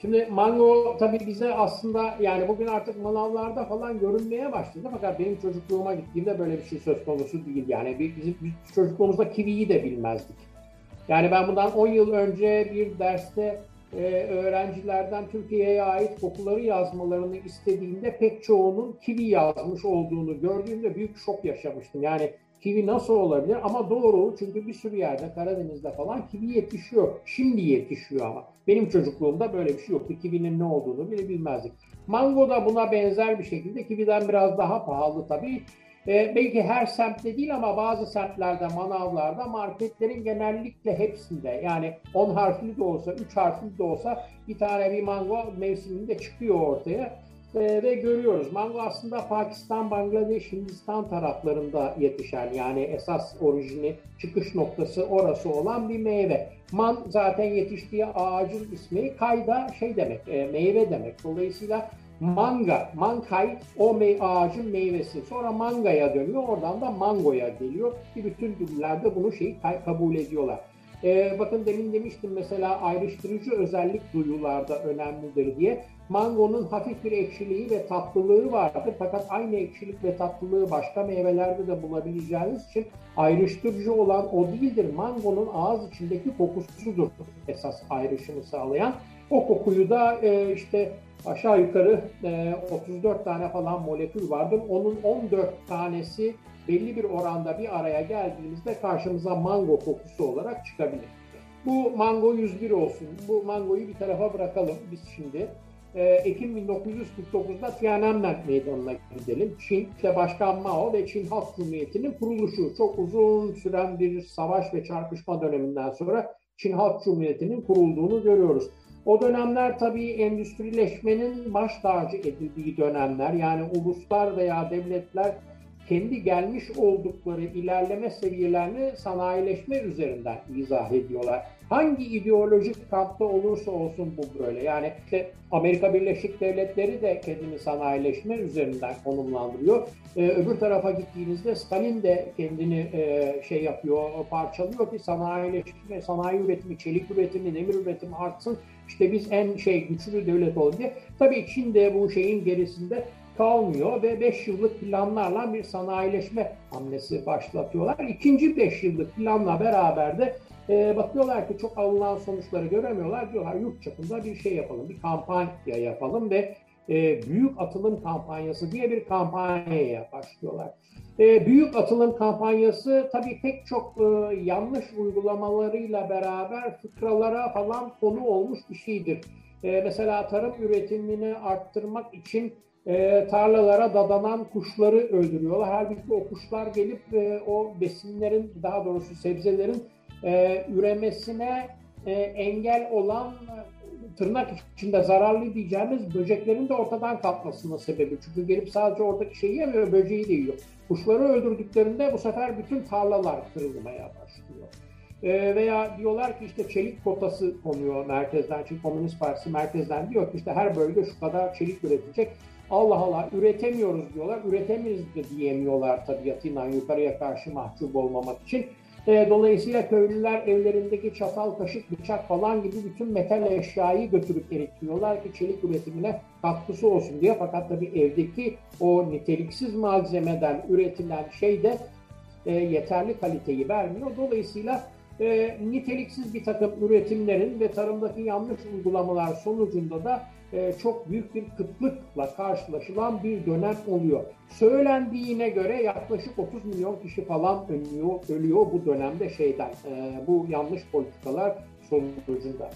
Şimdi 0.00 0.28
mango 0.30 0.96
tabii 0.98 1.26
bize 1.26 1.54
aslında 1.54 2.14
yani 2.20 2.48
bugün 2.48 2.66
artık 2.66 3.02
manavlarda 3.02 3.64
falan 3.64 4.00
görünmeye 4.00 4.52
başladı 4.52 4.88
fakat 4.92 5.18
benim 5.18 5.40
çocukluğuma 5.40 5.94
gittiğimde 5.94 6.38
böyle 6.38 6.58
bir 6.58 6.64
şey 6.64 6.78
söz 6.78 7.04
konusu 7.04 7.46
değil. 7.46 7.64
Yani 7.68 7.98
bizim, 7.98 8.36
biz 8.42 8.74
çocukluğumuzda 8.74 9.30
kiviyi 9.30 9.68
de 9.68 9.84
bilmezdik. 9.84 10.36
Yani 11.08 11.30
ben 11.30 11.48
bundan 11.48 11.76
10 11.76 11.86
yıl 11.86 12.12
önce 12.12 12.70
bir 12.74 12.98
derste 12.98 13.60
e, 13.98 14.26
öğrencilerden 14.26 15.24
Türkiye'ye 15.28 15.82
ait 15.82 16.20
kokuları 16.20 16.60
yazmalarını 16.60 17.36
istediğimde 17.36 18.18
pek 18.18 18.42
çoğunun 18.42 18.98
kivi 19.02 19.22
yazmış 19.22 19.84
olduğunu 19.84 20.40
gördüğümde 20.40 20.94
büyük 20.94 21.16
şok 21.16 21.44
yaşamıştım. 21.44 22.02
Yani 22.02 22.30
kivi 22.60 22.86
nasıl 22.86 23.14
olabilir? 23.14 23.56
Ama 23.62 23.90
doğru 23.90 24.34
çünkü 24.38 24.66
bir 24.66 24.72
sürü 24.72 24.96
yerde 24.96 25.34
Karadeniz'de 25.34 25.92
falan 25.92 26.28
kivi 26.28 26.46
yetişiyor. 26.46 27.08
Şimdi 27.24 27.60
yetişiyor 27.60 28.26
ama. 28.26 28.44
Benim 28.66 28.88
çocukluğumda 28.88 29.52
böyle 29.52 29.68
bir 29.68 29.78
şey 29.78 29.92
yoktu. 29.92 30.14
Kivinin 30.22 30.58
ne 30.58 30.64
olduğunu 30.64 31.10
bile 31.10 31.28
bilmezdik. 31.28 31.72
Mango 32.06 32.48
da 32.48 32.66
buna 32.66 32.92
benzer 32.92 33.38
bir 33.38 33.44
şekilde 33.44 33.86
kividen 33.86 34.28
biraz 34.28 34.58
daha 34.58 34.86
pahalı 34.86 35.26
tabii. 35.28 35.62
E, 36.08 36.32
belki 36.34 36.62
her 36.62 36.86
semtte 36.86 37.36
değil 37.36 37.54
ama 37.54 37.76
bazı 37.76 38.06
semtlerde, 38.06 38.66
manavlarda, 38.66 39.44
marketlerin 39.44 40.24
genellikle 40.24 40.98
hepsinde. 40.98 41.60
Yani 41.64 41.94
10 42.14 42.34
harfli 42.34 42.76
de 42.76 42.82
olsa, 42.82 43.12
3 43.12 43.36
harfli 43.36 43.78
de 43.78 43.82
olsa 43.82 44.26
bir 44.48 44.58
tane 44.58 44.92
bir 44.92 45.02
mango 45.02 45.52
mevsiminde 45.58 46.18
çıkıyor 46.18 46.60
ortaya 46.60 47.23
e, 47.54 47.82
ve 47.82 47.94
görüyoruz. 47.94 48.52
Mango 48.52 48.80
aslında 48.80 49.28
Pakistan, 49.28 49.90
Bangladeş, 49.90 50.52
Hindistan 50.52 51.08
taraflarında 51.08 51.94
yetişen 52.00 52.52
yani 52.52 52.80
esas 52.80 53.34
orijini, 53.42 53.94
çıkış 54.18 54.54
noktası 54.54 55.06
orası 55.06 55.50
olan 55.50 55.88
bir 55.88 55.98
meyve. 55.98 56.48
Man 56.72 56.98
zaten 57.08 57.44
yetiştiği 57.44 58.06
ağacın 58.06 58.72
ismi 58.72 59.16
kayda 59.16 59.70
şey 59.78 59.96
demek, 59.96 60.20
e, 60.28 60.46
meyve 60.46 60.90
demek. 60.90 61.24
Dolayısıyla 61.24 61.90
manga, 62.20 62.90
mankay 62.94 63.58
o 63.78 63.94
mey 63.94 64.18
ağacın 64.20 64.70
meyvesi. 64.70 65.22
Sonra 65.28 65.52
mangaya 65.52 66.14
dönüyor, 66.14 66.42
oradan 66.48 66.80
da 66.80 66.90
mangoya 66.90 67.48
geliyor. 67.48 67.92
Ki 68.14 68.24
bütün 68.24 68.56
dillerde 68.56 69.14
bunu 69.16 69.32
şey 69.32 69.56
kabul 69.84 70.14
ediyorlar. 70.14 70.60
Ee, 71.04 71.36
bakın 71.38 71.66
demin 71.66 71.92
demiştim 71.92 72.30
mesela 72.34 72.80
ayrıştırıcı 72.80 73.52
özellik 73.52 74.12
duyularda 74.12 74.78
önemlidir 74.78 75.56
diye. 75.56 75.84
Mangonun 76.08 76.66
hafif 76.66 77.04
bir 77.04 77.12
ekşiliği 77.12 77.70
ve 77.70 77.86
tatlılığı 77.86 78.52
vardır 78.52 78.94
fakat 78.98 79.26
aynı 79.30 79.56
ekşilik 79.56 80.04
ve 80.04 80.16
tatlılığı 80.16 80.70
başka 80.70 81.02
meyvelerde 81.02 81.66
de 81.66 81.82
bulabileceğiniz 81.82 82.68
için 82.68 82.86
ayrıştırıcı 83.16 83.92
olan 83.92 84.36
o 84.36 84.48
değildir. 84.48 84.94
Mangonun 84.94 85.48
ağız 85.54 85.88
içindeki 85.88 86.36
kokusudur 86.38 87.08
esas 87.48 87.82
ayrışımı 87.90 88.42
sağlayan. 88.42 88.94
O 89.30 89.46
kokuyu 89.46 89.90
da 89.90 90.18
e, 90.22 90.52
işte 90.52 90.92
aşağı 91.26 91.60
yukarı 91.60 92.00
e, 92.24 92.54
34 92.86 93.24
tane 93.24 93.48
falan 93.48 93.82
molekül 93.82 94.30
vardır. 94.30 94.60
Onun 94.68 94.96
14 95.02 95.68
tanesi 95.68 96.34
belli 96.68 96.96
bir 96.96 97.04
oranda 97.04 97.58
bir 97.58 97.80
araya 97.80 98.02
geldiğimizde 98.02 98.80
karşımıza 98.80 99.34
mango 99.34 99.78
kokusu 99.78 100.24
olarak 100.24 100.66
çıkabilir. 100.66 101.08
Bu 101.66 101.90
mango 101.90 102.34
101 102.34 102.70
olsun. 102.70 103.08
Bu 103.28 103.42
mangoyu 103.42 103.88
bir 103.88 103.94
tarafa 103.94 104.34
bırakalım 104.34 104.76
biz 104.92 105.00
şimdi. 105.16 105.48
E, 105.94 106.04
Ekim 106.04 106.58
1949'da 106.58 107.70
Tiananmen 107.70 108.36
Meydanı'na 108.48 108.92
gidelim. 109.18 109.56
Çin, 109.68 109.88
işte 109.96 110.16
Başkan 110.16 110.62
Mao 110.62 110.92
ve 110.92 111.06
Çin 111.06 111.26
Halk 111.26 111.56
Cumhuriyeti'nin 111.56 112.12
kuruluşu. 112.12 112.76
Çok 112.76 112.98
uzun 112.98 113.52
süren 113.52 113.98
bir 113.98 114.22
savaş 114.22 114.74
ve 114.74 114.84
çarpışma 114.84 115.42
döneminden 115.42 115.90
sonra 115.90 116.34
Çin 116.56 116.72
Halk 116.72 117.04
Cumhuriyeti'nin 117.04 117.60
kurulduğunu 117.60 118.22
görüyoruz. 118.22 118.70
O 119.06 119.20
dönemler 119.20 119.78
tabii 119.78 120.10
endüstrileşmenin 120.10 121.54
baş 121.54 121.72
tacı 121.82 122.16
edildiği 122.16 122.76
dönemler. 122.76 123.32
Yani 123.32 123.62
uluslar 123.62 124.36
veya 124.36 124.70
devletler 124.70 125.34
kendi 125.88 126.22
gelmiş 126.22 126.64
oldukları 126.76 127.42
ilerleme 127.42 128.10
seviyelerini 128.10 128.96
sanayileşme 128.96 129.78
üzerinden 129.78 130.38
izah 130.56 130.92
ediyorlar. 130.92 131.46
Hangi 131.68 132.04
ideolojik 132.04 132.90
kampta 132.90 133.24
olursa 133.24 133.70
olsun 133.70 134.12
bu 134.16 134.44
böyle. 134.44 134.62
Yani 134.62 134.92
işte 135.04 135.30
Amerika 135.50 135.94
Birleşik 135.94 136.40
Devletleri 136.40 137.02
de 137.02 137.20
kendini 137.24 137.58
sanayileşme 137.58 138.36
üzerinden 138.36 138.94
konumlandırıyor. 139.04 139.88
Ee, 140.16 140.28
öbür 140.28 140.56
tarafa 140.56 140.90
gittiğinizde 140.90 141.54
Stalin 141.54 142.02
de 142.02 142.26
kendini 142.36 142.86
e, 142.92 143.34
şey 143.48 143.62
yapıyor, 143.62 144.10
parçalıyor 144.30 144.90
ki 144.90 144.98
sanayileşme, 144.98 146.02
sanayi 146.02 146.40
üretimi, 146.40 146.78
çelik 146.78 147.10
üretimi, 147.10 147.54
demir 147.54 147.74
üretimi 147.74 148.16
artsın. 148.16 148.58
İşte 148.88 149.12
biz 149.12 149.32
en 149.32 149.56
şey 149.56 149.86
güçlü 149.86 150.26
devlet 150.26 150.56
olalım 150.56 150.78
diye. 150.78 150.92
Tabii 151.18 151.46
Çin 151.54 151.74
de 151.74 151.94
bu 151.94 152.10
şeyin 152.10 152.44
gerisinde 152.44 153.04
kalmıyor 153.36 154.02
ve 154.02 154.20
5 154.20 154.48
yıllık 154.48 154.80
planlarla 154.80 155.54
bir 155.54 155.62
sanayileşme 155.62 156.52
hamlesi 156.70 157.26
başlatıyorlar. 157.26 157.98
İkinci 158.08 158.56
5 158.56 158.82
yıllık 158.84 159.16
planla 159.16 159.60
beraber 159.60 160.18
de 160.18 160.36
e, 160.68 160.96
bakıyorlar 160.96 161.48
ki 161.48 161.58
çok 161.58 161.78
alınan 161.78 162.16
sonuçları 162.16 162.66
göremiyorlar. 162.66 163.32
Diyorlar 163.32 163.54
yurt 163.54 163.82
çapında 163.82 164.24
bir 164.24 164.36
şey 164.36 164.54
yapalım, 164.54 164.88
bir 164.88 165.00
kampanya 165.00 165.76
yapalım 165.76 166.30
ve 166.30 166.56
e, 166.88 167.22
Büyük 167.22 167.60
Atılım 167.60 168.02
Kampanyası 168.02 168.72
diye 168.72 168.90
bir 168.90 169.04
kampanyaya 169.04 170.08
başlıyorlar. 170.12 170.70
E, 171.18 171.46
büyük 171.46 171.76
Atılım 171.76 172.16
Kampanyası 172.16 173.08
tabii 173.12 173.40
pek 173.42 173.66
çok 173.66 173.94
e, 173.98 174.36
yanlış 174.42 174.84
uygulamalarıyla 174.98 176.10
beraber 176.10 176.76
fıkralara 176.76 177.52
falan 177.52 177.92
konu 178.00 178.24
olmuş 178.24 178.58
bir 178.70 178.74
şeydir. 178.74 179.20
E, 179.64 179.80
mesela 179.80 180.28
tarım 180.28 180.54
üretimini 180.60 181.34
arttırmak 181.36 182.14
için 182.14 182.54
e, 182.86 183.26
tarlalara 183.30 183.94
dadanan 183.94 184.44
kuşları 184.44 184.96
öldürüyorlar. 184.96 185.68
Halbuki 185.68 186.12
o 186.12 186.28
kuşlar 186.28 186.66
gelip 186.66 187.14
e, 187.14 187.40
o 187.46 187.74
besinlerin 187.80 188.52
daha 188.62 188.84
doğrusu 188.84 189.14
sebzelerin 189.14 189.84
e, 190.24 190.64
üremesine 190.74 191.68
e, 192.06 192.12
engel 192.12 192.88
olan 192.92 193.34
tırnak 194.16 194.50
içinde 194.76 195.02
zararlı 195.02 195.54
diyeceğimiz 195.54 196.14
böceklerin 196.14 196.68
de 196.68 196.74
ortadan 196.74 197.20
kalkmasının 197.20 197.76
sebebi. 197.76 198.18
Çünkü 198.24 198.46
gelip 198.46 198.68
sadece 198.68 199.02
oradaki 199.02 199.38
şeyi 199.38 199.56
yemiyor, 199.56 199.92
böceği 199.92 200.28
de 200.28 200.32
yiyor. 200.32 200.54
Kuşları 200.88 201.22
öldürdüklerinde 201.22 202.12
bu 202.12 202.18
sefer 202.18 202.58
bütün 202.58 202.82
tarlalar 202.82 203.40
kırılmaya 203.54 204.10
başlıyor. 204.20 204.68
E, 205.22 205.54
veya 205.54 205.98
diyorlar 205.98 206.38
ki 206.38 206.44
işte 206.44 206.68
çelik 206.68 207.04
kotası 207.04 207.62
konuyor 207.62 208.06
merkezden. 208.06 208.64
Çünkü 208.68 208.82
Komünist 208.82 209.20
Partisi 209.20 209.50
merkezden 209.50 210.10
diyor 210.10 210.30
ki 210.30 210.36
işte 210.36 210.52
her 210.52 210.76
bölge 210.76 211.04
şu 211.04 211.20
kadar 211.20 211.54
çelik 211.54 211.84
üretecek. 211.84 212.30
Allah 212.74 212.96
Allah 212.96 213.28
üretemiyoruz 213.32 214.14
diyorlar. 214.14 214.38
Üretemeyiz 214.48 215.14
de 215.14 215.24
diyemiyorlar 215.36 216.06
tabiatından 216.06 216.70
yukarıya 216.70 217.18
karşı 217.18 217.52
mahcup 217.52 217.96
olmamak 217.96 218.42
için. 218.42 218.66
E, 219.06 219.26
dolayısıyla 219.30 219.88
köylüler 219.88 220.48
evlerindeki 220.48 221.14
çatal, 221.14 221.50
kaşık, 221.50 221.90
bıçak 221.90 222.28
falan 222.28 222.62
gibi 222.62 222.76
bütün 222.84 223.12
metal 223.12 223.52
eşyayı 223.52 224.10
götürüp 224.10 224.52
eritiyorlar 224.52 225.22
ki 225.22 225.30
çelik 225.38 225.64
üretimine 225.64 226.20
katkısı 226.42 226.88
olsun 226.88 227.20
diye. 227.20 227.36
Fakat 227.38 227.68
tabii 227.68 227.86
evdeki 227.86 228.54
o 228.80 229.10
niteliksiz 229.10 229.74
malzemeden 229.74 230.66
üretilen 230.68 231.24
şey 231.40 231.62
de 231.62 231.78
e, 232.46 232.52
yeterli 232.52 233.20
kaliteyi 233.20 233.68
vermiyor. 233.68 234.10
Dolayısıyla 234.16 234.82
e, 235.20 235.56
niteliksiz 235.70 236.34
bir 236.34 236.44
takım 236.44 236.72
üretimlerin 236.82 237.60
ve 237.60 237.70
tarımdaki 237.70 238.22
yanlış 238.22 238.60
uygulamalar 238.74 239.34
sonucunda 239.34 240.04
da 240.04 240.22
çok 240.82 241.10
büyük 241.10 241.34
bir 241.34 241.44
kıtlıkla 241.56 242.34
karşılaşılan 242.36 243.22
bir 243.22 243.46
dönem 243.46 243.76
oluyor. 243.88 244.24
Söylendiğine 244.48 245.48
göre 245.48 245.82
yaklaşık 245.82 246.38
30 246.38 246.64
milyon 246.64 246.96
kişi 247.02 247.24
falan 247.24 247.68
ölüyor, 247.68 248.28
ölüyor 248.28 248.66
bu 248.72 248.86
dönemde 248.86 249.30
şeyden, 249.30 249.70
e, 249.90 250.12
bu 250.26 250.46
yanlış 250.48 250.82
politikalar 250.92 251.58
sonucunda. 251.90 252.70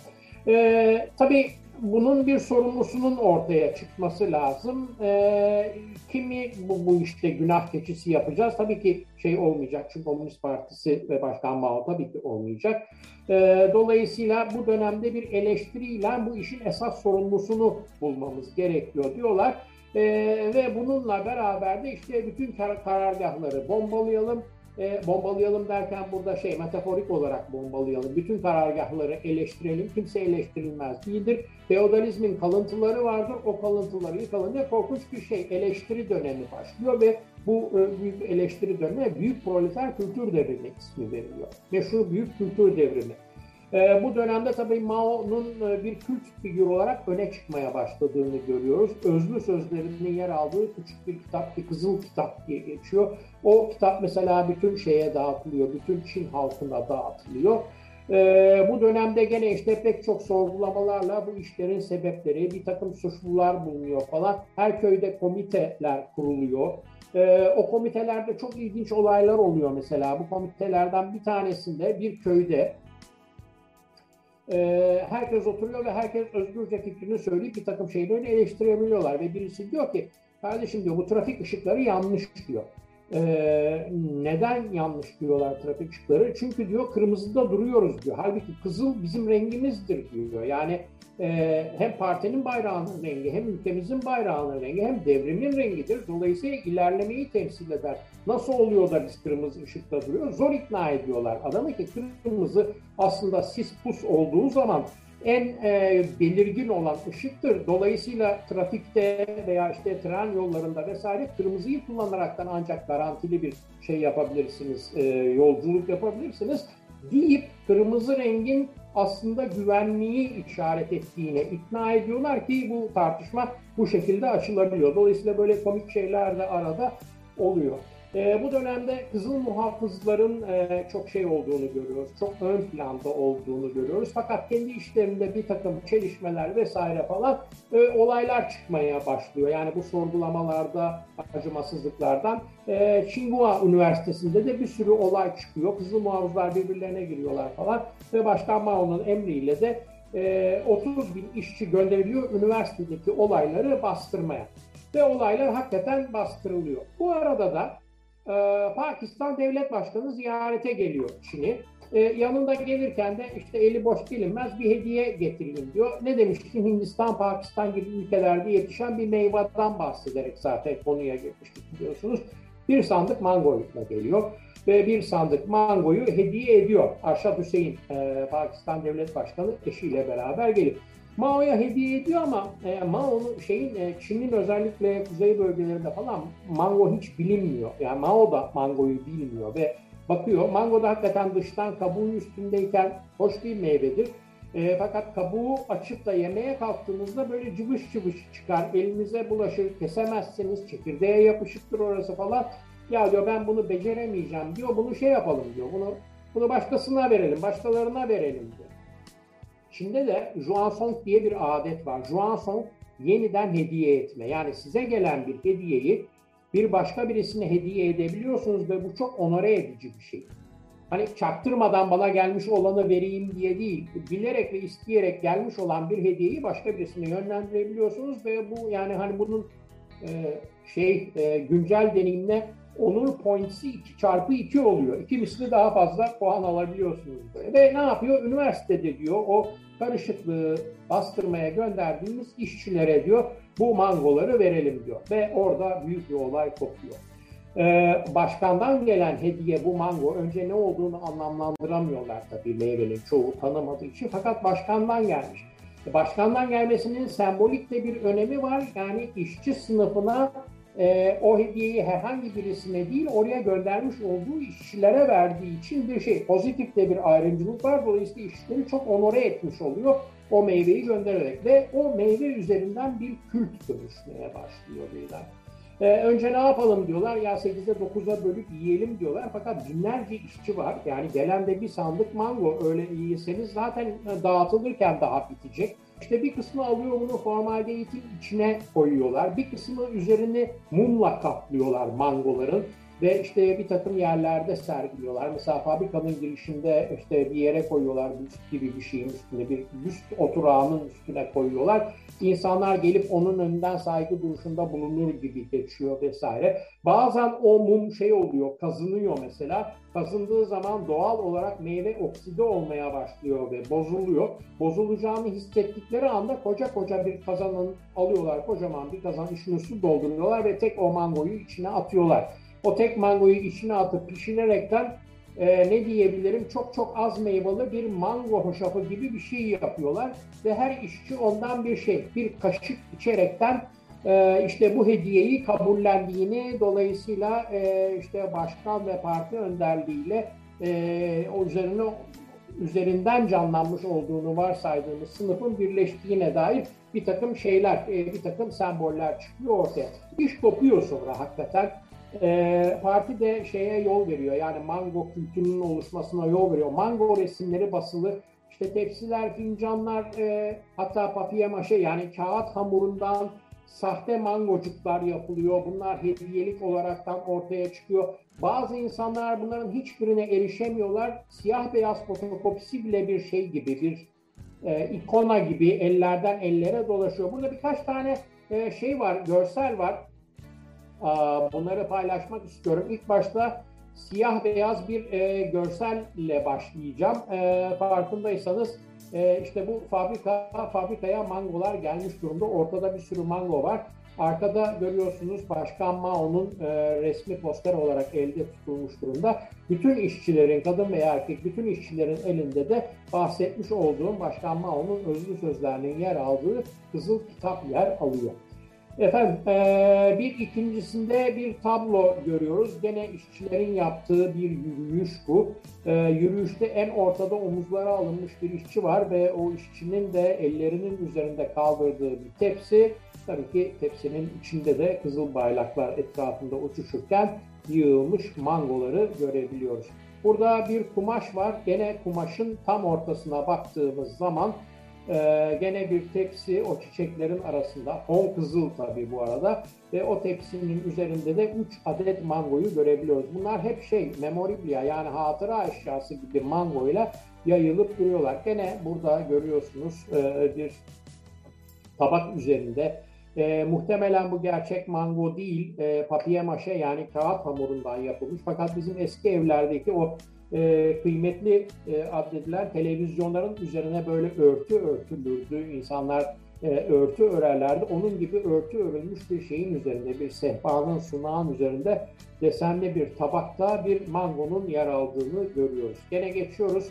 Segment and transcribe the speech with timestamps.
[0.47, 1.51] E, tabii
[1.83, 4.91] bunun bir sorumlusunun ortaya çıkması lazım.
[5.01, 5.73] E,
[6.13, 8.55] kimi bu, bu işte günah keçisi yapacağız?
[8.57, 12.83] Tabii ki şey olmayacak çünkü Komünist Partisi ve Başkan Mao tabii ki olmayacak.
[13.29, 19.55] E, dolayısıyla bu dönemde bir eleştiriyle bu işin esas sorumlusunu bulmamız gerekiyor diyorlar.
[19.95, 20.03] E,
[20.55, 24.43] ve bununla beraber de işte bütün kar karargahları bombalayalım
[24.79, 28.17] e, bombalayalım derken burada şey metaforik olarak bombalayalım.
[28.17, 29.91] Bütün karargahları eleştirelim.
[29.95, 31.45] Kimse eleştirilmez değildir.
[31.69, 33.37] Feodalizmin kalıntıları vardır.
[33.45, 39.15] O kalıntıları yıkalınca korkunç bir şey eleştiri dönemi başlıyor ve bu e, büyük eleştiri dönemi
[39.21, 41.49] büyük proleter kültür devrimi ismi veriliyor.
[41.73, 43.13] Meşhur büyük kültür devrimi.
[43.73, 48.91] E, bu dönemde tabii Mao'nun e, bir kült figür olarak öne çıkmaya başladığını görüyoruz.
[49.05, 53.17] Özlü sözlerinin yer aldığı küçük bir kitap, bir kızıl kitap diye geçiyor.
[53.45, 57.61] O kitap mesela bütün şeye dağıtılıyor, bütün Çin halkına dağıtılıyor.
[58.11, 64.01] Ee, bu dönemde gene işte pek çok sorgulamalarla bu işlerin sebepleri, bir takım suçlular bulunuyor
[64.01, 64.45] falan.
[64.57, 66.73] Her köyde komiteler kuruluyor.
[67.15, 70.21] Ee, o komitelerde çok ilginç olaylar oluyor mesela.
[70.21, 72.75] Bu komitelerden bir tanesinde bir köyde
[74.53, 79.21] e, herkes oturuyor ve herkes özgürce fikrini söyleyip bir takım şeyleri eleştirebiliyorlar.
[79.21, 80.09] Ve birisi diyor ki
[80.41, 82.63] kardeşim diyor bu trafik ışıkları yanlış diyor.
[83.13, 83.89] Ee,
[84.23, 86.35] neden yanlış diyorlar trafik ışıkları?
[86.35, 88.17] Çünkü diyor kırmızıda duruyoruz diyor.
[88.21, 90.43] Halbuki kızıl bizim rengimizdir diyor.
[90.43, 90.81] Yani
[91.21, 96.07] e, hem partinin bayrağının rengi, hem ülkemizin bayrağının rengi, hem devrimin rengidir.
[96.09, 97.97] Dolayısıyla ilerlemeyi temsil eder.
[98.27, 100.37] Nasıl oluyor da biz kırmızı ışıkta duruyoruz?
[100.37, 101.87] Zor ikna ediyorlar adamı ki
[102.25, 104.83] kırmızı aslında sis pus olduğu zaman
[105.25, 107.67] en e, belirgin olan ışıktır.
[107.67, 113.55] Dolayısıyla trafikte veya işte tren yollarında vesaire kırmızıyı kullanaraktan ancak garantili bir
[113.87, 116.67] şey yapabilirsiniz, e, yolculuk yapabilirsiniz
[117.11, 124.95] deyip kırmızı rengin aslında güvenliği işaret ettiğine ikna ediyorlar ki bu tartışma bu şekilde açılabiliyor.
[124.95, 126.93] Dolayısıyla böyle komik şeyler de arada
[127.39, 127.77] oluyor.
[128.15, 132.09] E, bu dönemde Kızıl Muhafızların e, çok şey olduğunu görüyoruz.
[132.21, 134.11] Çok ön planda olduğunu görüyoruz.
[134.15, 139.49] Fakat kendi işlerinde bir takım çelişmeler vesaire falan e, olaylar çıkmaya başlıyor.
[139.49, 142.43] Yani bu sorgulamalarda, acımasızlıklardan.
[142.69, 143.07] E,
[143.67, 145.79] Üniversitesi'nde de bir sürü olay çıkıyor.
[145.79, 147.85] Kızıl Muhafızlar birbirlerine giriyorlar falan.
[148.13, 154.47] Ve Başkan Mao'nun emriyle de e, 30 bin işçi gönderiliyor üniversitedeki olayları bastırmaya.
[154.95, 156.83] Ve olaylar hakikaten bastırılıyor.
[156.99, 157.79] Bu arada da
[158.77, 161.57] Pakistan Devlet Başkanı ziyarete geliyor Çin'i.
[161.93, 165.93] Ee, yanında gelirken de işte eli boş gelinmez bir hediye getireyim diyor.
[166.03, 172.21] Ne demiştim Hindistan, Pakistan gibi ülkelerde yetişen bir meyveden bahsederek zaten konuya girmiştik biliyorsunuz.
[172.69, 174.31] Bir sandık mangoyla geliyor
[174.67, 176.89] ve bir sandık mangoyu hediye ediyor.
[177.03, 180.79] Arşad Hüseyin, e, Pakistan Devlet Başkanı eşiyle beraber gelip
[181.19, 187.19] Mao'ya hediye ediyor ama e, Mao'nun şeyin e, Çin'in özellikle kuzey bölgelerinde falan mango hiç
[187.19, 187.71] bilinmiyor.
[187.81, 189.77] Yani Mao da mangoyu bilmiyor ve
[190.09, 190.49] bakıyor.
[190.49, 194.09] Mango da hakikaten dıştan kabuğun üstündeyken hoş bir meyvedir.
[194.55, 198.71] E, fakat kabuğu açıp da yemeye kalktığınızda böyle cıvış cıvış çıkar.
[198.75, 202.47] Elinize bulaşır, kesemezsiniz, çekirdeğe yapışıktır orası falan.
[202.91, 204.77] Ya diyor ben bunu beceremeyeceğim diyor.
[204.77, 205.69] Bunu şey yapalım diyor.
[205.73, 205.95] Bunu
[206.35, 208.68] bunu başkasına verelim, başkalarına verelim diyor.
[209.71, 212.05] Çin'de de Juansong diye bir adet var.
[212.05, 212.67] Juansong
[213.01, 214.29] yeniden hediye etme.
[214.29, 216.07] Yani size gelen bir hediyeyi
[216.55, 220.27] bir başka birisine hediye edebiliyorsunuz ve bu çok onore edici bir şey.
[220.91, 226.43] Hani çaktırmadan bana gelmiş olanı vereyim diye değil, bilerek ve isteyerek gelmiş olan bir hediyeyi
[226.43, 229.47] başka birisine yönlendirebiliyorsunuz ve bu yani hani bunun
[230.03, 230.09] e,
[230.75, 235.01] şey e, güncel deneyimle onur points'i 2 çarpı 2 oluyor.
[235.01, 237.23] İki misli daha fazla puan alabiliyorsunuz.
[237.55, 238.25] Ve ne yapıyor?
[238.25, 239.49] Üniversitede diyor o
[239.79, 240.57] karışıklığı
[240.91, 243.25] bastırmaya gönderdiğimiz işçilere diyor
[243.59, 245.01] bu mangoları verelim diyor.
[245.11, 246.95] Ve orada büyük bir olay kopuyor.
[247.57, 254.09] Ee, başkandan gelen hediye bu mango önce ne olduğunu anlamlandıramıyorlar tabii meyvenin çoğu tanımadığı için
[254.13, 255.45] fakat başkandan gelmiş.
[255.95, 258.65] Başkandan gelmesinin sembolik de bir önemi var.
[258.75, 260.33] Yani işçi sınıfına
[260.79, 266.77] e, o hediyeyi herhangi birisine değil oraya göndermiş olduğu işçilere verdiği için bir şey pozitif
[266.77, 267.87] de bir ayrımcılık var.
[267.87, 270.01] Dolayısıyla işçileri çok onore etmiş oluyor
[270.31, 275.23] o meyveyi göndererek ve o meyve üzerinden bir kült dönüşmeye başlıyor birden.
[275.81, 280.79] Ee, önce ne yapalım diyorlar ya 8'e 9'a bölüp yiyelim diyorlar fakat binlerce işçi var
[280.87, 285.77] yani gelen de bir sandık mango öyle yiyseniz zaten dağıtılırken daha bitecek.
[286.01, 289.37] İşte bir kısmı alıyor bunu formaldehitin içine koyuyorlar.
[289.37, 292.65] Bir kısmı üzerini mumla kaplıyorlar mangoların
[293.03, 295.31] ve işte bir takım yerlerde sergiliyorlar.
[295.31, 300.89] Mesela fabrikanın girişinde işte bir yere koyuyorlar büst gibi bir şeyin üstüne bir büst oturağının
[300.89, 301.95] üstüne koyuyorlar.
[302.21, 306.63] İnsanlar gelip onun önünden saygı duruşunda bulunur gibi geçiyor vesaire.
[306.85, 309.75] Bazen o mum şey oluyor, kazınıyor mesela.
[309.93, 314.29] Kazındığı zaman doğal olarak meyve okside olmaya başlıyor ve bozuluyor.
[314.61, 320.59] Bozulacağını hissettikleri anda koca koca bir kazanın alıyorlar, kocaman bir kazan içine su dolduruyorlar ve
[320.59, 322.29] tek o mangoyu içine atıyorlar.
[322.65, 324.97] O tek mangoyu içine atıp pişirerekten
[325.39, 330.13] e, ne diyebilirim çok çok az meyveli bir mango hoşafı gibi bir şey yapıyorlar.
[330.45, 333.63] Ve her işçi ondan bir şey, bir kaşık içerekten
[334.05, 340.29] e, işte bu hediyeyi kabullendiğini dolayısıyla e, işte başkan ve parti önderliğiyle
[340.61, 341.83] e, üzerine
[342.61, 346.65] üzerinden canlanmış olduğunu varsaydığımız sınıfın birleştiğine dair
[346.95, 349.89] bir takım şeyler, e, bir takım semboller çıkıyor ortaya.
[350.19, 351.71] İş kopuyor sonra hakikaten.
[352.23, 354.35] E, parti de şeye yol veriyor.
[354.35, 356.71] Yani mango kültürünün oluşmasına yol veriyor.
[356.71, 358.21] Mango resimleri basılı.
[358.51, 363.31] İşte tepsiler, fincanlar, e, hatta papiye-maşe yani kağıt hamurundan
[363.67, 365.63] sahte mangocuklar yapılıyor.
[365.67, 368.15] Bunlar hediyelik olaraktan ortaya çıkıyor.
[368.43, 371.25] Bazı insanlar bunların hiçbirine erişemiyorlar.
[371.29, 374.09] Siyah beyaz fotokopisi bile bir şey gibi, bir
[374.65, 377.33] e, ikona gibi ellerden ellere dolaşıyor.
[377.33, 378.19] Burada birkaç tane
[378.51, 380.08] e, şey var, görsel var.
[381.53, 382.87] Bunları paylaşmak istiyorum.
[382.91, 387.19] İlk başta siyah beyaz bir e, görselle başlayacağım.
[387.33, 388.79] E, farkındaysanız
[389.13, 392.45] e, işte bu fabrika fabrikaya mangolar gelmiş durumda.
[392.45, 393.81] Ortada bir sürü mango var.
[394.19, 396.67] Arkada görüyorsunuz Başkan Mao'nun e,
[397.03, 399.43] resmi poster olarak elde tutulmuş durumda.
[399.71, 405.99] Bütün işçilerin, kadın veya erkek, bütün işçilerin elinde de bahsetmiş olduğum Başkan Mao'nun özlü sözlerinin
[405.99, 408.33] yer aldığı kızıl kitap yer alıyor.
[408.99, 409.37] Efendim
[410.19, 412.81] bir ikincisinde bir tablo görüyoruz.
[412.83, 415.53] Gene işçilerin yaptığı bir yürüyüş bu.
[415.87, 422.11] Yürüyüşte en ortada omuzlara alınmış bir işçi var ve o işçinin de ellerinin üzerinde kaldırdığı
[422.11, 422.95] bir tepsi.
[423.27, 427.39] Tabii ki tepsinin içinde de kızıl bayraklar etrafında uçuşurken
[427.69, 429.87] yığılmış mangoları görebiliyoruz.
[430.25, 431.55] Burada bir kumaş var.
[431.67, 434.53] Gene kumaşın tam ortasına baktığımız zaman
[435.09, 438.03] ee, gene bir tepsi o çiçeklerin arasında.
[438.09, 439.63] On kızıl tabii bu arada.
[439.93, 443.27] Ve o tepsinin üzerinde de 3 adet mangoyu görebiliyoruz.
[443.35, 447.13] Bunlar hep şey memorabilia yani hatıra eşyası gibi mangoyla
[447.47, 448.37] yayılıp duruyorlar.
[448.45, 450.73] Gene burada görüyorsunuz e, bir
[451.99, 453.03] tabak üzerinde
[453.37, 458.41] e, muhtemelen bu gerçek mango değil, e, papiye maşe yani kağıt hamurundan yapılmış.
[458.45, 460.19] Fakat bizim eski evlerdeki o
[460.53, 465.73] e, kıymetli e, addedilen televizyonların üzerine böyle örtü örtülürdü.
[465.73, 467.85] İnsanlar e, örtü örerlerdi.
[467.85, 472.07] Onun gibi örtü örülmüş bir şeyin üzerinde, bir sehpanın, sunağın üzerinde
[472.41, 475.99] desenli bir tabakta bir mangonun yer aldığını görüyoruz.
[476.11, 476.89] Gene geçiyoruz.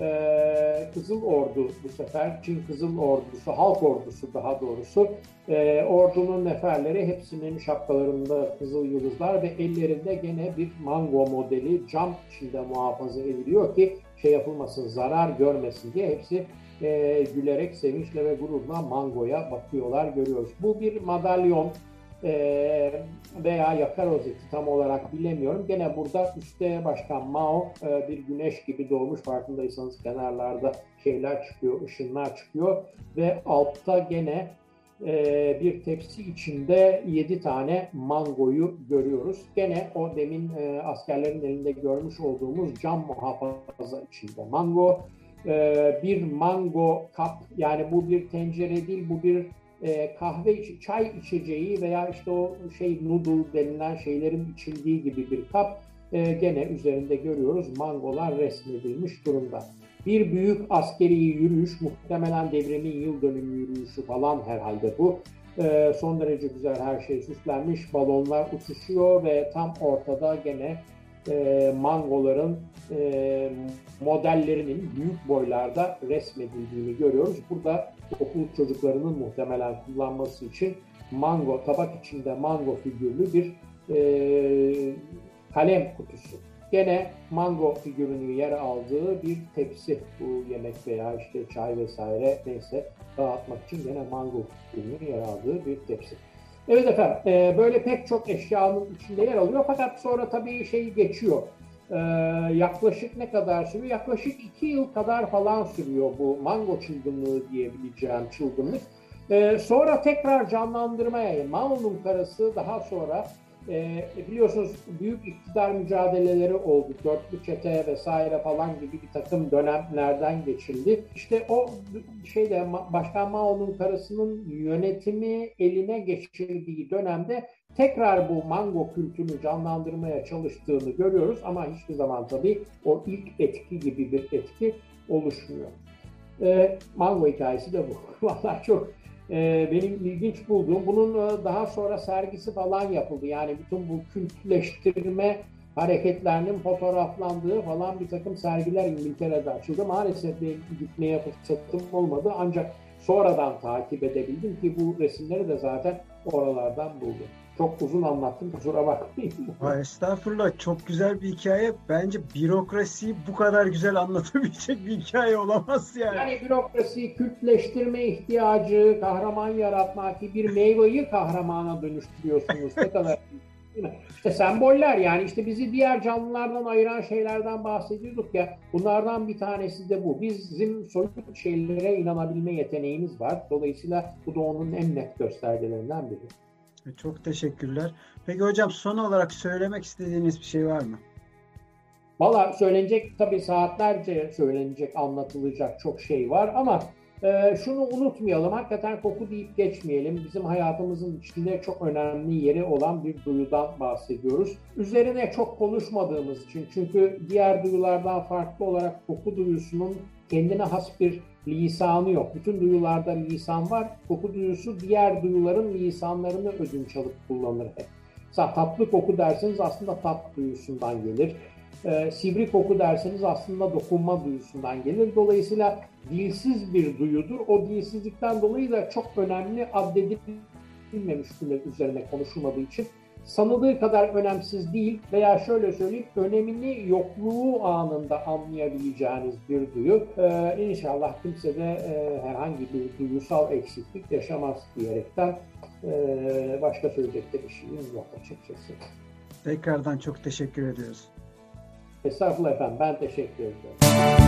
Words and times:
Ee, 0.00 0.90
Kızıl 0.94 1.22
Ordu 1.22 1.68
bu 1.84 1.88
sefer, 1.88 2.42
Çin 2.42 2.62
Kızıl 2.66 2.98
Ordusu, 2.98 3.52
Halk 3.52 3.82
Ordusu 3.82 4.34
daha 4.34 4.60
doğrusu. 4.60 5.08
Ee, 5.48 5.84
ordunun 5.84 6.44
neferleri 6.44 7.06
hepsinin 7.06 7.58
şapkalarında 7.58 8.56
kızıl 8.58 8.84
yıldızlar 8.84 9.42
ve 9.42 9.46
ellerinde 9.46 10.14
gene 10.14 10.56
bir 10.56 10.68
mango 10.84 11.26
modeli 11.26 11.88
cam 11.88 12.14
içinde 12.30 12.60
muhafaza 12.60 13.20
ediliyor 13.20 13.74
ki 13.74 13.96
şey 14.22 14.32
yapılmasın, 14.32 14.88
zarar 14.88 15.30
görmesin 15.30 15.92
diye 15.92 16.08
hepsi 16.08 16.46
e, 16.82 17.24
gülerek, 17.34 17.74
sevinçle 17.74 18.24
ve 18.24 18.34
gururla 18.34 18.82
mangoya 18.82 19.50
bakıyorlar, 19.50 20.08
görüyoruz. 20.08 20.50
Bu 20.60 20.80
bir 20.80 21.02
madalyon 21.02 21.70
e, 22.24 23.04
veya 23.44 23.72
yakar 23.72 24.06
rozeti 24.06 24.50
tam 24.50 24.68
olarak 24.68 25.12
bilemiyorum. 25.12 25.64
Gene 25.68 25.96
burada 25.96 26.34
üstte 26.38 26.84
Başkan 26.84 27.26
Mao 27.26 27.72
e, 27.82 28.08
bir 28.08 28.18
güneş 28.18 28.64
gibi 28.64 28.90
doğmuş 28.90 29.20
farkındaysanız 29.20 30.02
kenarlarda 30.02 30.72
şeyler 31.04 31.44
çıkıyor, 31.44 31.82
ışınlar 31.82 32.36
çıkıyor 32.36 32.84
ve 33.16 33.42
altta 33.46 33.98
gene 33.98 34.50
e, 35.06 35.58
bir 35.60 35.82
tepsi 35.82 36.22
içinde 36.22 37.04
7 37.06 37.40
tane 37.40 37.88
mangoyu 37.92 38.74
görüyoruz. 38.88 39.42
Gene 39.56 39.90
o 39.94 40.16
demin 40.16 40.50
e, 40.58 40.80
askerlerin 40.82 41.42
elinde 41.42 41.72
görmüş 41.72 42.20
olduğumuz 42.20 42.80
cam 42.80 43.06
muhafaza 43.06 44.02
içinde 44.08 44.44
mango. 44.50 45.00
Bir 46.02 46.32
mango 46.32 47.06
kap 47.12 47.32
yani 47.56 47.86
bu 47.92 48.08
bir 48.08 48.28
tencere 48.28 48.86
değil 48.86 49.06
bu 49.10 49.22
bir 49.22 49.46
e, 49.82 50.14
kahve, 50.14 50.80
çay 50.80 51.12
içeceği 51.18 51.82
veya 51.82 52.08
işte 52.08 52.30
o 52.30 52.56
şey 52.78 53.00
noodle 53.04 53.52
denilen 53.52 53.96
şeylerin 53.96 54.46
içildiği 54.54 55.02
gibi 55.02 55.30
bir 55.30 55.48
kap 55.48 55.82
e, 56.12 56.32
gene 56.32 56.64
üzerinde 56.64 57.16
görüyoruz 57.16 57.78
mangolar 57.78 58.38
resmedilmiş 58.38 59.26
durumda. 59.26 59.64
Bir 60.06 60.32
büyük 60.32 60.66
askeri 60.70 61.14
yürüyüş, 61.14 61.80
muhtemelen 61.80 62.52
devrimin 62.52 63.00
yıl 63.00 63.22
dönümü 63.22 63.56
yürüyüşü 63.56 64.02
falan 64.02 64.42
herhalde 64.46 64.94
bu. 64.98 65.18
E, 65.58 65.92
son 66.00 66.20
derece 66.20 66.46
güzel 66.46 66.80
her 66.80 67.00
şey 67.00 67.22
süslenmiş, 67.22 67.94
balonlar 67.94 68.46
uçuşuyor 68.52 69.24
ve 69.24 69.50
tam 69.54 69.74
ortada 69.80 70.36
gene 70.44 70.76
e, 71.28 71.74
mangoların 71.80 72.58
e, 72.90 73.50
modellerinin 74.00 74.90
büyük 74.96 75.28
boylarda 75.28 75.98
resmedildiğini 76.08 76.96
görüyoruz. 76.96 77.36
Burada 77.50 77.92
okul 78.20 78.40
çocuklarının 78.56 79.18
muhtemelen 79.18 79.74
kullanması 79.86 80.44
için 80.44 80.74
mango, 81.10 81.64
tabak 81.64 82.04
içinde 82.04 82.34
mango 82.34 82.76
figürlü 82.76 83.32
bir 83.32 83.52
e, 83.94 84.94
kalem 85.54 85.96
kutusu. 85.96 86.36
Gene 86.72 87.10
mango 87.30 87.74
figürünün 87.74 88.32
yer 88.32 88.52
aldığı 88.52 89.22
bir 89.22 89.38
tepsi 89.54 90.00
bu 90.20 90.52
yemek 90.52 90.74
veya 90.86 91.14
işte 91.14 91.48
çay 91.54 91.76
vesaire 91.76 92.38
neyse 92.46 92.88
dağıtmak 93.18 93.58
için 93.66 93.84
gene 93.84 94.02
mango 94.10 94.42
figürünün 94.72 95.12
yer 95.12 95.22
aldığı 95.22 95.66
bir 95.66 95.76
tepsi. 95.86 96.16
Evet 96.68 96.86
efendim 96.86 97.16
e, 97.26 97.54
böyle 97.58 97.82
pek 97.82 98.06
çok 98.06 98.28
eşyanın 98.28 98.94
içinde 98.94 99.24
yer 99.24 99.36
alıyor 99.36 99.64
fakat 99.66 100.00
sonra 100.00 100.28
tabii 100.28 100.66
şey 100.66 100.90
geçiyor. 100.90 101.42
E, 101.90 101.96
yaklaşık 102.54 103.16
ne 103.16 103.30
kadar 103.30 103.64
sürüyor? 103.64 103.90
Yaklaşık 103.90 104.40
iki 104.44 104.66
yıl 104.66 104.92
kadar 104.94 105.30
falan 105.30 105.64
sürüyor 105.64 106.10
bu 106.18 106.38
mango 106.42 106.80
çılgınlığı 106.80 107.50
diyebileceğim 107.50 108.30
çılgınlık. 108.38 108.80
E, 109.30 109.58
sonra 109.58 110.02
tekrar 110.02 110.50
canlandırmaya, 110.50 111.44
Mao'nun 111.44 112.00
karısı 112.04 112.56
daha 112.56 112.80
sonra 112.80 113.26
e, 113.68 114.04
biliyorsunuz 114.30 114.70
büyük 115.00 115.28
iktidar 115.28 115.70
mücadeleleri 115.70 116.54
oldu. 116.54 116.94
Dörtlü 117.04 117.44
çete 117.46 117.84
vesaire 117.86 118.38
falan 118.38 118.80
gibi 118.80 118.92
bir 118.92 119.12
takım 119.12 119.50
dönemlerden 119.50 120.44
geçildi. 120.44 121.04
İşte 121.14 121.46
o 121.48 121.70
şeyde 122.24 122.66
Başkan 122.92 123.30
Mao'nun 123.30 123.72
karısının 123.78 124.44
yönetimi 124.48 125.48
eline 125.58 125.98
geçirdiği 125.98 126.90
dönemde 126.90 127.48
tekrar 127.76 128.28
bu 128.28 128.44
mango 128.44 128.94
kültürünü 128.94 129.42
canlandırmaya 129.42 130.24
çalıştığını 130.24 130.90
görüyoruz 130.90 131.38
ama 131.44 131.66
hiçbir 131.74 131.94
zaman 131.94 132.28
tabii 132.28 132.62
o 132.84 133.04
ilk 133.06 133.40
etki 133.40 133.80
gibi 133.80 134.12
bir 134.12 134.38
etki 134.38 134.74
oluşmuyor. 135.08 135.68
E, 136.40 136.78
mango 136.96 137.26
hikayesi 137.26 137.72
de 137.72 137.84
bu. 137.88 137.94
Vallahi 138.26 138.64
çok 138.64 138.88
e, 139.30 139.68
benim 139.72 139.94
ilginç 140.04 140.48
bulduğum 140.48 140.86
bunun 140.86 141.14
e, 141.14 141.44
daha 141.44 141.66
sonra 141.66 141.98
sergisi 141.98 142.52
falan 142.52 142.92
yapıldı. 142.92 143.26
Yani 143.26 143.56
bütün 143.58 143.88
bu 143.88 144.00
kültleştirme 144.12 145.38
hareketlerinin 145.74 146.58
fotoğraflandığı 146.58 147.62
falan 147.62 148.00
bir 148.00 148.08
takım 148.08 148.36
sergiler 148.36 148.88
İngiltere'de 148.88 149.50
açıldı. 149.50 149.84
Maalesef 149.84 150.40
benim 150.40 150.64
gitmeye 150.80 151.18
fırsatım 151.18 151.82
olmadı 151.92 152.32
ancak 152.38 152.72
sonradan 153.00 153.60
takip 153.60 154.02
edebildim 154.02 154.58
ki 154.60 154.74
bu 154.78 155.02
resimleri 155.02 155.48
de 155.48 155.58
zaten 155.58 156.00
oralardan 156.32 157.00
buldum. 157.00 157.28
Çok 157.58 157.82
uzun 157.82 158.02
anlattım 158.02 158.50
kusura 158.50 158.86
bakmayın. 158.86 159.32
Ha, 159.60 159.80
estağfurullah 159.80 160.58
çok 160.58 160.86
güzel 160.86 161.22
bir 161.22 161.28
hikaye. 161.28 161.72
Bence 161.88 162.18
bürokrasiyi 162.34 163.14
bu 163.28 163.34
kadar 163.34 163.66
güzel 163.66 163.96
anlatabilecek 163.96 164.86
bir 164.86 165.00
hikaye 165.00 165.36
olamaz 165.36 165.96
yani. 165.96 166.16
Yani 166.16 166.40
bürokrasi, 166.44 167.14
kültleştirme 167.14 168.04
ihtiyacı, 168.04 168.98
kahraman 169.00 169.48
yaratmak 169.48 170.20
ki 170.20 170.34
bir 170.34 170.50
meyveyi 170.50 171.10
kahramana 171.10 171.82
dönüştürüyorsunuz. 171.82 172.72
ne 172.76 172.90
kadar 172.90 173.18
İşte 174.16 174.30
semboller 174.30 174.98
yani 174.98 175.22
işte 175.22 175.46
bizi 175.46 175.72
diğer 175.72 176.02
canlılardan 176.02 176.64
ayıran 176.64 177.00
şeylerden 177.00 177.64
bahsediyorduk 177.64 178.34
ya 178.34 178.58
bunlardan 178.72 179.28
bir 179.28 179.38
tanesi 179.38 179.88
de 179.88 180.04
bu. 180.04 180.20
Bizim 180.20 180.84
soyut 180.84 181.36
şeylere 181.36 181.94
inanabilme 181.94 182.52
yeteneğimiz 182.52 183.20
var. 183.20 183.42
Dolayısıyla 183.50 184.14
bu 184.26 184.34
da 184.34 184.40
onun 184.40 184.72
en 184.72 184.94
net 184.94 185.18
göstergelerinden 185.18 186.10
biri. 186.10 186.43
Çok 186.96 187.24
teşekkürler. 187.24 187.94
Peki 188.26 188.40
hocam 188.40 188.70
son 188.70 188.98
olarak 188.98 189.32
söylemek 189.32 189.84
istediğiniz 189.84 190.38
bir 190.38 190.44
şey 190.44 190.66
var 190.66 190.82
mı? 190.82 190.98
Valla 192.20 192.52
söylenecek 192.52 193.18
tabii 193.18 193.40
saatlerce 193.40 194.32
söylenecek, 194.36 194.96
anlatılacak 194.96 195.80
çok 195.80 196.00
şey 196.00 196.30
var 196.30 196.52
ama 196.54 196.82
e, 197.22 197.56
şunu 197.64 197.80
unutmayalım. 197.80 198.52
Hakikaten 198.52 199.02
koku 199.02 199.30
deyip 199.30 199.56
geçmeyelim. 199.56 200.24
Bizim 200.24 200.44
hayatımızın 200.44 201.18
içinde 201.18 201.62
çok 201.62 201.82
önemli 201.82 202.34
yeri 202.34 202.64
olan 202.64 203.04
bir 203.04 203.24
duyudan 203.24 203.80
bahsediyoruz. 203.80 204.58
Üzerine 204.76 205.32
çok 205.36 205.58
konuşmadığımız 205.58 206.46
için 206.46 206.66
çünkü 206.74 207.20
diğer 207.28 207.64
duyulardan 207.64 208.22
farklı 208.22 208.64
olarak 208.64 209.06
koku 209.06 209.36
duyusunun 209.36 209.96
kendine 210.30 210.62
has 210.62 211.00
bir 211.00 211.20
lisanı 211.48 212.10
yok. 212.10 212.34
Bütün 212.34 212.60
duyularda 212.60 213.10
lisan 213.10 213.70
var. 213.70 213.88
Koku 214.08 214.34
duyusu 214.34 214.80
diğer 214.80 215.22
duyuların 215.22 215.74
lisanlarını 215.74 216.48
ödünç 216.48 216.96
alıp 216.96 217.14
kullanır 217.28 217.66
hep. 217.66 217.86
Mesela 218.28 218.54
tatlı 218.54 218.90
koku 218.90 219.18
derseniz 219.18 219.60
aslında 219.60 220.00
tat 220.00 220.36
duyusundan 220.36 221.02
gelir. 221.04 221.36
Ee, 221.84 222.10
sivri 222.10 222.50
koku 222.50 222.78
derseniz 222.78 223.24
aslında 223.24 223.72
dokunma 223.74 224.24
duyusundan 224.24 224.84
gelir. 224.84 225.14
Dolayısıyla 225.16 225.80
dilsiz 226.10 226.74
bir 226.74 226.98
duyudur. 226.98 227.40
O 227.48 227.66
dilsizlikten 227.68 228.42
dolayı 228.42 228.70
da 228.72 228.90
çok 228.90 229.06
önemli 229.16 229.66
addedilmemiş 229.72 231.28
üzerine 231.66 232.02
konuşulmadığı 232.10 232.60
için 232.60 232.86
sanıldığı 233.24 233.80
kadar 233.80 234.08
önemsiz 234.08 234.72
değil 234.72 235.00
veya 235.12 235.38
şöyle 235.38 235.72
söyleyeyim 235.72 236.06
önemini 236.16 236.88
yokluğu 236.88 237.64
anında 237.64 238.26
anlayabileceğiniz 238.26 239.34
bir 239.48 239.74
duyu. 239.74 240.06
Ee, 240.18 240.56
inşallah 240.58 241.22
kimse 241.22 241.56
de 241.56 241.64
e, 241.64 242.20
herhangi 242.28 242.66
bir 242.74 242.98
duygusal 242.98 243.52
eksiklik 243.52 244.12
yaşamaz 244.12 244.56
diyerekten 244.76 245.38
e, 245.84 246.58
başka 246.62 246.88
söyleyecek 246.88 247.32
de 247.32 247.42
bir 247.42 247.48
şeyim 247.48 247.94
yok 247.94 248.06
açıkçası. 248.20 248.72
Tekrardan 249.44 249.98
çok 249.98 250.24
teşekkür 250.24 250.68
ediyoruz. 250.68 251.08
Estağfurullah 252.04 252.52
efendim 252.52 252.76
ben 252.80 252.98
teşekkür 252.98 253.44
ediyorum. 253.44 254.23